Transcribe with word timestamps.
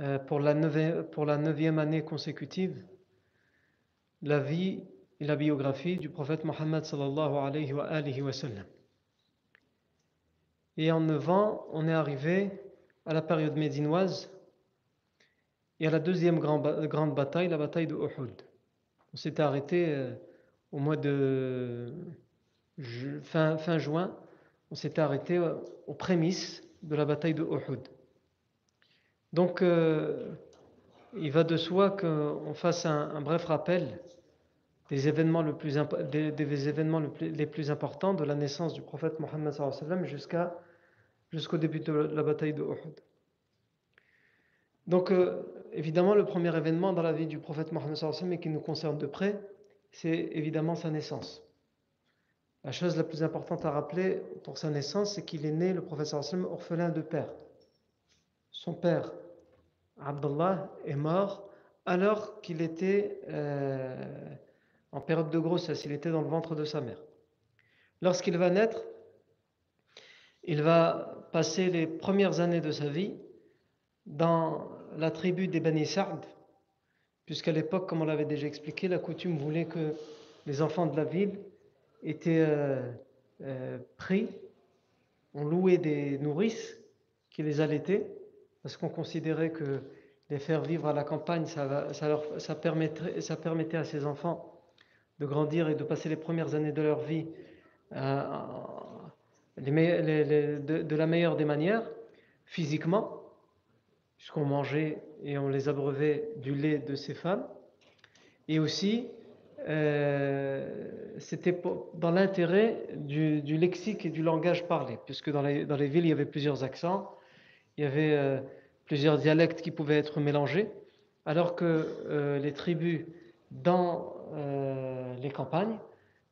Euh, 0.00 0.18
pour 0.18 0.40
la, 0.40 0.54
neuvième, 0.54 1.78
année 1.78 2.02
consécutive 2.02 2.82
la 4.22 4.38
vie 4.38 4.82
et 5.18 5.26
la 5.26 5.36
biographie 5.36 5.98
du 5.98 6.08
prophète 6.08 6.42
Mohammed 6.44 6.84
sallallahu 6.84 7.34
alayhi 7.34 8.22
wa, 8.22 8.32
sallam. 8.32 8.64
Et 10.78 10.90
en 10.90 11.00
neuf 11.00 11.28
ans, 11.28 11.66
on 11.72 11.86
est 11.86 11.92
arrivé 11.92 12.50
à 13.04 13.12
la 13.12 13.20
période 13.20 13.56
médinoise 13.56 14.30
et 15.80 15.86
à 15.86 15.90
la 15.90 15.98
deuxième 15.98 16.38
grande, 16.38 16.86
grande 16.86 17.14
bataille, 17.14 17.48
la 17.48 17.58
bataille 17.58 17.86
de 17.86 17.94
Uhud. 17.94 18.42
On 19.12 19.18
s'était 19.18 19.42
arrêté 19.42 19.86
euh, 19.88 20.14
au 20.72 20.78
mois 20.78 20.96
de 20.96 21.92
fin, 23.22 23.58
fin 23.58 23.76
juin, 23.76 24.16
on 24.70 24.74
s'était 24.74 25.02
arrêté 25.02 25.36
euh, 25.36 25.56
aux 25.86 25.94
prémices 25.94 26.62
de 26.82 26.96
la 26.96 27.04
bataille 27.04 27.34
de 27.34 27.42
Uhud. 27.42 27.86
Donc, 29.32 29.62
euh, 29.62 30.32
il 31.14 31.30
va 31.30 31.44
de 31.44 31.56
soi 31.56 31.90
qu'on 31.90 32.54
fasse 32.54 32.86
un, 32.86 33.20
bref 33.20 33.44
rappel 33.44 34.00
des 34.90 35.06
événements, 35.06 35.44
des, 35.44 36.68
événements 36.68 37.02
les 37.20 37.46
plus 37.46 37.70
importants 37.70 38.14
de 38.14 38.24
la 38.24 38.34
naissance 38.34 38.74
du 38.74 38.82
prophète 38.82 39.20
Mohammed 39.20 39.54
jusqu'à 40.04 40.56
jusqu'au 41.30 41.58
début 41.58 41.78
de 41.78 41.92
la 41.92 42.24
bataille 42.24 42.54
de 42.54 42.62
Uhud. 42.62 43.00
Donc, 44.88 45.12
euh, 45.12 45.42
évidemment, 45.72 46.16
le 46.16 46.24
premier 46.24 46.54
événement 46.56 46.92
dans 46.92 47.02
la 47.02 47.12
vie 47.12 47.28
du 47.28 47.38
prophète 47.38 47.70
Mohammed 47.70 47.96
et 48.32 48.40
qui 48.40 48.48
nous 48.48 48.58
concerne 48.58 48.98
de 48.98 49.06
près, 49.06 49.40
c'est 49.92 50.30
évidemment 50.32 50.74
sa 50.74 50.90
naissance. 50.90 51.44
La 52.64 52.72
chose 52.72 52.96
la 52.96 53.04
plus 53.04 53.22
importante 53.22 53.64
à 53.64 53.70
rappeler 53.70 54.20
pour 54.42 54.58
sa 54.58 54.70
naissance, 54.70 55.14
c'est 55.14 55.24
qu'il 55.24 55.46
est 55.46 55.52
né, 55.52 55.72
le 55.72 55.82
prophète 55.82 56.12
orphelin 56.50 56.88
de 56.88 57.00
père. 57.00 57.28
Son 58.60 58.74
père, 58.74 59.10
Abdullah, 59.98 60.70
est 60.84 60.94
mort 60.94 61.48
alors 61.86 62.42
qu'il 62.42 62.60
était 62.60 63.18
euh, 63.30 64.34
en 64.92 65.00
période 65.00 65.30
de 65.30 65.38
grossesse, 65.38 65.86
il 65.86 65.92
était 65.92 66.10
dans 66.10 66.20
le 66.20 66.28
ventre 66.28 66.54
de 66.54 66.66
sa 66.66 66.82
mère. 66.82 67.02
Lorsqu'il 68.02 68.36
va 68.36 68.50
naître, 68.50 68.84
il 70.44 70.60
va 70.60 71.26
passer 71.32 71.70
les 71.70 71.86
premières 71.86 72.40
années 72.40 72.60
de 72.60 72.70
sa 72.70 72.86
vie 72.86 73.14
dans 74.04 74.68
la 74.98 75.10
tribu 75.10 75.48
des 75.48 75.60
Bani 75.60 75.86
Sa'd, 75.86 76.26
puisqu'à 77.24 77.52
l'époque, 77.52 77.88
comme 77.88 78.02
on 78.02 78.04
l'avait 78.04 78.26
déjà 78.26 78.46
expliqué, 78.46 78.88
la 78.88 78.98
coutume 78.98 79.38
voulait 79.38 79.64
que 79.64 79.94
les 80.44 80.60
enfants 80.60 80.84
de 80.84 80.98
la 80.98 81.04
ville 81.04 81.40
étaient 82.02 82.44
euh, 82.46 82.92
euh, 83.40 83.78
pris, 83.96 84.28
on 85.32 85.44
louait 85.44 85.78
des 85.78 86.18
nourrices 86.18 86.76
qui 87.30 87.42
les 87.42 87.62
allaitaient, 87.62 88.19
parce 88.62 88.76
qu'on 88.76 88.88
considérait 88.88 89.50
que 89.50 89.80
les 90.30 90.38
faire 90.38 90.62
vivre 90.62 90.86
à 90.86 90.92
la 90.92 91.04
campagne, 91.04 91.46
ça, 91.46 91.92
ça, 91.92 92.08
leur, 92.08 92.22
ça, 92.40 92.54
permettrait, 92.54 93.20
ça, 93.20 93.36
permettait 93.36 93.76
à 93.76 93.84
ces 93.84 94.04
enfants 94.06 94.60
de 95.18 95.26
grandir 95.26 95.68
et 95.68 95.74
de 95.74 95.84
passer 95.84 96.08
les 96.08 96.16
premières 96.16 96.54
années 96.54 96.72
de 96.72 96.82
leur 96.82 97.00
vie 97.00 97.26
euh, 97.92 98.22
de, 99.58 100.96
la 100.96 101.06
meilleure 101.06 101.36
des 101.36 101.44
manières, 101.44 101.82
physiquement, 102.46 103.22
puisqu'on 104.16 104.44
mangeait 104.44 104.98
et 105.22 105.36
on 105.38 105.48
les 105.48 105.68
abreuvait 105.68 106.30
du 106.36 106.54
lait 106.54 106.78
de 106.78 106.94
ces 106.94 107.14
femmes, 107.14 107.46
et 108.48 108.58
aussi 108.58 109.08
euh, 109.68 110.90
c'était 111.18 111.60
dans 111.94 112.10
l'intérêt 112.10 112.86
du, 112.94 113.40
lexique 113.42 114.06
et 114.06 114.10
du 114.10 114.22
langage 114.22 114.66
parlé, 114.66 114.98
puisque 115.04 115.30
dans 115.30 115.42
les 115.42 115.86
villes 115.86 116.06
il 116.06 116.10
y 116.10 116.12
avait 116.12 116.24
plusieurs 116.24 116.64
accents, 116.64 117.10
il 117.80 117.84
y 117.84 117.86
avait 117.86 118.12
euh, 118.12 118.40
plusieurs 118.84 119.16
dialectes 119.16 119.62
qui 119.62 119.70
pouvaient 119.70 119.96
être 119.96 120.20
mélangés, 120.20 120.68
alors 121.24 121.56
que 121.56 121.64
euh, 122.10 122.38
les 122.38 122.52
tribus 122.52 123.06
dans 123.50 124.16
euh, 124.34 125.14
les 125.16 125.30
campagnes 125.30 125.78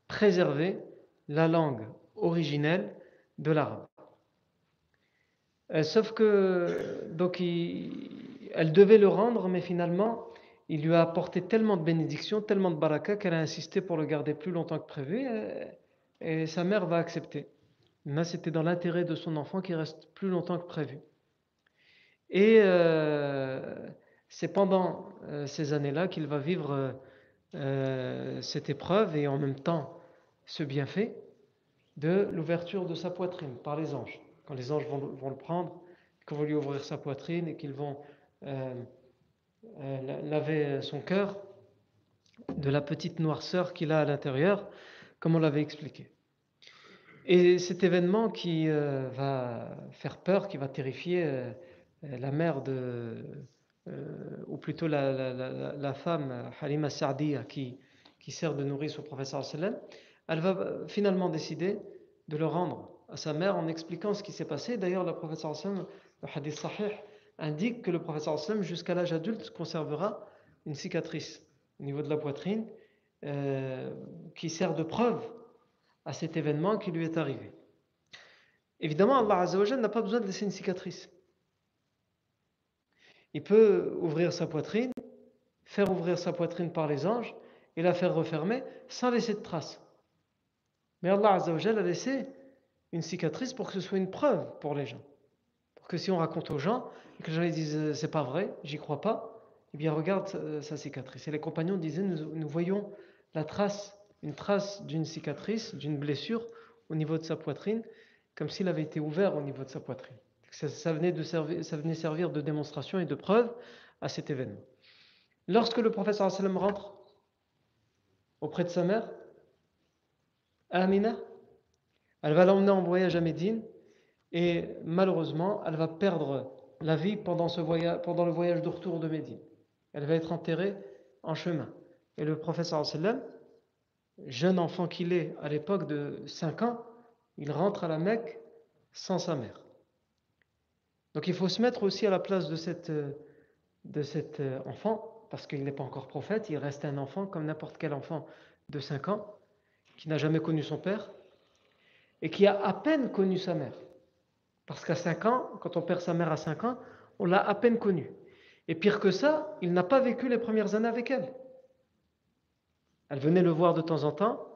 préservaient 0.08 0.78
la 1.26 1.48
langue 1.48 1.86
originelle 2.16 2.94
de 3.38 3.50
l'arabe. 3.50 3.86
Sauf 5.82 6.12
que 6.12 7.06
donc 7.10 7.40
elle 7.40 8.72
devait 8.72 8.98
le 8.98 9.08
rendre, 9.08 9.48
mais 9.48 9.62
finalement 9.62 10.26
il 10.68 10.82
lui 10.82 10.94
a 10.94 11.00
apporté 11.00 11.40
tellement 11.40 11.78
de 11.78 11.82
bénédictions, 11.82 12.42
tellement 12.42 12.70
de 12.70 12.76
baraka 12.76 13.16
qu'elle 13.16 13.32
a 13.32 13.40
insisté 13.40 13.80
pour 13.80 13.96
le 13.96 14.04
garder 14.04 14.34
plus 14.34 14.52
longtemps 14.52 14.78
que 14.78 14.86
prévu, 14.86 15.26
et, 15.26 16.42
et 16.42 16.46
sa 16.46 16.62
mère 16.62 16.84
va 16.84 16.98
accepter. 16.98 17.48
Là, 18.04 18.24
c'était 18.24 18.50
dans 18.50 18.62
l'intérêt 18.62 19.04
de 19.04 19.14
son 19.14 19.36
enfant 19.36 19.62
qui 19.62 19.74
reste 19.74 20.08
plus 20.14 20.28
longtemps 20.28 20.58
que 20.58 20.66
prévu. 20.66 20.98
Et 22.30 22.58
euh, 22.60 23.60
c'est 24.28 24.48
pendant 24.48 25.08
euh, 25.28 25.46
ces 25.46 25.72
années-là 25.72 26.08
qu'il 26.08 26.26
va 26.26 26.38
vivre 26.38 26.94
euh, 27.54 28.42
cette 28.42 28.68
épreuve 28.68 29.16
et 29.16 29.26
en 29.26 29.38
même 29.38 29.54
temps 29.54 29.98
ce 30.44 30.62
bienfait 30.62 31.14
de 31.96 32.28
l'ouverture 32.32 32.84
de 32.86 32.94
sa 32.94 33.10
poitrine 33.10 33.56
par 33.64 33.76
les 33.76 33.94
anges. 33.94 34.20
Quand 34.46 34.54
les 34.54 34.72
anges 34.72 34.86
vont, 34.86 35.28
le 35.28 35.36
prendre, 35.36 35.80
qu'ils 36.26 36.36
vont 36.36 36.44
lui 36.44 36.54
ouvrir 36.54 36.84
sa 36.84 36.96
poitrine 36.96 37.48
et 37.48 37.56
qu'ils 37.56 37.72
vont 37.74 37.98
laver 40.22 40.80
son 40.80 41.00
cœur 41.00 41.36
de 42.56 42.70
la 42.70 42.80
petite 42.80 43.18
noirceur 43.18 43.74
qu'il 43.74 43.92
a 43.92 44.00
à 44.00 44.04
l'intérieur, 44.04 44.70
comme 45.18 45.34
on 45.34 45.38
l'avait 45.38 45.60
expliqué. 45.60 46.08
Et 47.26 47.58
cet 47.58 47.82
événement 47.82 48.30
qui 48.30 48.68
va 48.68 49.76
faire 49.90 50.16
peur, 50.18 50.48
qui 50.48 50.56
va 50.56 50.68
terrifier 50.68 51.26
la 52.02 52.30
mère 52.30 52.62
de, 52.62 53.24
euh, 53.88 54.44
ou 54.46 54.56
plutôt 54.56 54.86
la, 54.88 55.12
la, 55.12 55.72
la, 55.72 55.94
femme 55.94 56.50
Halima 56.60 56.90
Sa'diya 56.90 57.44
qui, 57.44 57.78
qui 58.20 58.30
sert 58.30 58.54
de 58.54 58.64
nourrice 58.64 58.98
au 58.98 59.02
professeur 59.02 59.44
elle 60.28 60.40
va 60.40 60.86
finalement 60.86 61.30
décider 61.30 61.78
de 62.28 62.36
le 62.36 62.46
rendre 62.46 62.90
à 63.08 63.16
sa 63.16 63.32
mère 63.32 63.56
en 63.56 63.66
expliquant 63.66 64.12
ce 64.12 64.22
qui 64.22 64.32
s'est 64.32 64.44
passé. 64.44 64.76
D'ailleurs, 64.76 65.04
le 65.04 65.14
professeur 65.14 65.54
le 65.64 66.28
hadith 66.34 66.54
sahih, 66.54 66.92
indique 67.38 67.82
que 67.82 67.90
le 67.90 68.02
professeur 68.02 68.62
jusqu'à 68.62 68.94
l'âge 68.94 69.12
adulte, 69.12 69.50
conservera 69.50 70.26
une 70.66 70.74
cicatrice 70.74 71.42
au 71.80 71.84
niveau 71.84 72.02
de 72.02 72.10
la 72.10 72.18
poitrine 72.18 72.66
euh, 73.24 73.94
qui 74.34 74.50
sert 74.50 74.74
de 74.74 74.82
preuve 74.82 75.26
à 76.04 76.12
cet 76.12 76.36
événement 76.36 76.76
qui 76.76 76.90
lui 76.90 77.04
est 77.04 77.16
arrivé. 77.16 77.52
Évidemment, 78.80 79.18
Allah 79.18 79.46
n'a 79.76 79.88
pas 79.88 80.02
besoin 80.02 80.20
de 80.20 80.26
laisser 80.26 80.44
une 80.44 80.50
cicatrice. 80.50 81.10
Il 83.34 83.42
peut 83.42 83.96
ouvrir 84.00 84.32
sa 84.32 84.46
poitrine, 84.46 84.92
faire 85.64 85.90
ouvrir 85.90 86.18
sa 86.18 86.32
poitrine 86.32 86.72
par 86.72 86.86
les 86.86 87.06
anges 87.06 87.34
et 87.76 87.82
la 87.82 87.94
faire 87.94 88.14
refermer 88.14 88.62
sans 88.88 89.10
laisser 89.10 89.34
de 89.34 89.40
traces. 89.40 89.80
Mais 91.02 91.10
Allah 91.10 91.34
Azzawajal 91.34 91.78
a 91.78 91.82
laissé 91.82 92.26
une 92.92 93.02
cicatrice 93.02 93.52
pour 93.52 93.66
que 93.66 93.72
ce 93.74 93.80
soit 93.80 93.98
une 93.98 94.10
preuve 94.10 94.46
pour 94.60 94.74
les 94.74 94.86
gens. 94.86 95.00
Pour 95.74 95.86
que 95.86 95.96
si 95.96 96.10
on 96.10 96.18
raconte 96.18 96.50
aux 96.50 96.58
gens 96.58 96.90
et 97.18 97.22
que 97.22 97.30
les 97.30 97.36
gens 97.36 97.54
disent 97.54 97.76
euh, 97.76 97.94
c'est 97.94 98.10
pas 98.10 98.22
vrai, 98.22 98.52
j'y 98.64 98.78
crois 98.78 99.00
pas, 99.00 99.38
eh 99.74 99.76
bien 99.76 99.92
regarde 99.92 100.28
euh, 100.34 100.62
sa 100.62 100.76
cicatrice. 100.76 101.28
Et 101.28 101.30
les 101.30 101.40
compagnons 101.40 101.76
disaient 101.76 102.02
nous, 102.02 102.48
voyons 102.48 102.90
la 103.34 103.44
trace, 103.44 103.96
une 104.22 104.34
trace 104.34 104.82
d'une 104.86 105.04
cicatrice, 105.04 105.74
d'une 105.74 105.98
blessure 105.98 106.46
au 106.88 106.94
niveau 106.94 107.18
de 107.18 107.22
sa 107.22 107.36
poitrine, 107.36 107.82
comme 108.34 108.48
s'il 108.48 108.68
avait 108.68 108.82
été 108.82 109.00
ouvert 109.00 109.36
au 109.36 109.42
niveau 109.42 109.64
de 109.64 109.68
sa 109.68 109.80
poitrine. 109.80 110.16
Ça, 110.50 110.92
venait 110.92 111.12
de 111.12 111.22
servir, 111.22 112.30
de 112.30 112.40
démonstration 112.40 112.98
et 112.98 113.04
de 113.04 113.14
preuve 113.14 113.52
à 114.00 114.08
cet 114.08 114.30
événement. 114.30 114.60
Lorsque 115.46 115.78
le 115.78 115.90
professeur 115.90 116.30
sallam 116.30 116.56
rentre 116.56 116.94
auprès 118.40 118.64
de 118.64 118.68
sa 118.68 118.84
mère, 118.84 119.10
Amina, 120.70 121.16
elle 122.22 122.34
va 122.34 122.44
l'emmener 122.44 122.70
en 122.70 122.82
voyage 122.82 123.16
à 123.16 123.20
Médine 123.20 123.62
et 124.32 124.68
malheureusement, 124.84 125.62
elle 125.64 125.76
va 125.76 125.88
perdre 125.88 126.52
la 126.80 126.96
vie 126.96 127.16
pendant, 127.16 127.46
le 127.46 128.30
voyage 128.30 128.62
de 128.62 128.68
retour 128.68 129.00
de 129.00 129.08
Médine. 129.08 129.40
Elle 129.92 130.04
va 130.04 130.14
être 130.14 130.32
enterrée 130.32 130.76
en 131.22 131.34
chemin. 131.34 131.68
Et 132.16 132.24
le 132.24 132.38
professeur 132.38 132.84
sallam, 132.84 133.22
jeune 134.26 134.58
enfant 134.58 134.86
qu'il 134.86 135.12
est 135.12 135.34
à 135.40 135.48
l'époque 135.48 135.86
de 135.86 136.22
5 136.26 136.62
ans, 136.62 136.84
il 137.36 137.50
rentre 137.50 137.84
à 137.84 137.88
la 137.88 137.98
Mecque 137.98 138.38
sans 138.92 139.18
sa 139.18 139.34
mère. 139.34 139.60
Donc 141.18 141.26
il 141.26 141.34
faut 141.34 141.48
se 141.48 141.60
mettre 141.60 141.82
aussi 141.82 142.06
à 142.06 142.10
la 142.10 142.20
place 142.20 142.48
de, 142.48 143.16
de 143.86 144.02
cet 144.02 144.40
enfant, 144.66 145.26
parce 145.30 145.48
qu'il 145.48 145.64
n'est 145.64 145.72
pas 145.72 145.82
encore 145.82 146.06
prophète, 146.06 146.48
il 146.48 146.58
reste 146.58 146.84
un 146.84 146.96
enfant 146.96 147.26
comme 147.26 147.44
n'importe 147.46 147.76
quel 147.76 147.92
enfant 147.92 148.24
de 148.68 148.78
5 148.78 149.08
ans, 149.08 149.34
qui 149.96 150.08
n'a 150.08 150.16
jamais 150.16 150.38
connu 150.38 150.62
son 150.62 150.78
père, 150.78 151.10
et 152.22 152.30
qui 152.30 152.46
a 152.46 152.64
à 152.64 152.72
peine 152.72 153.10
connu 153.10 153.36
sa 153.36 153.54
mère. 153.54 153.76
Parce 154.64 154.84
qu'à 154.84 154.94
5 154.94 155.24
ans, 155.24 155.50
quand 155.60 155.76
on 155.76 155.82
perd 155.82 156.02
sa 156.02 156.14
mère 156.14 156.30
à 156.30 156.36
5 156.36 156.62
ans, 156.62 156.78
on 157.18 157.24
l'a 157.24 157.44
à 157.44 157.54
peine 157.56 157.80
connue. 157.80 158.12
Et 158.68 158.76
pire 158.76 159.00
que 159.00 159.10
ça, 159.10 159.56
il 159.60 159.72
n'a 159.72 159.82
pas 159.82 159.98
vécu 159.98 160.28
les 160.28 160.38
premières 160.38 160.76
années 160.76 160.86
avec 160.86 161.10
elle. 161.10 161.34
Elle 163.08 163.18
venait 163.18 163.42
le 163.42 163.50
voir 163.50 163.74
de 163.74 163.80
temps 163.80 164.04
en 164.04 164.12
temps, 164.12 164.46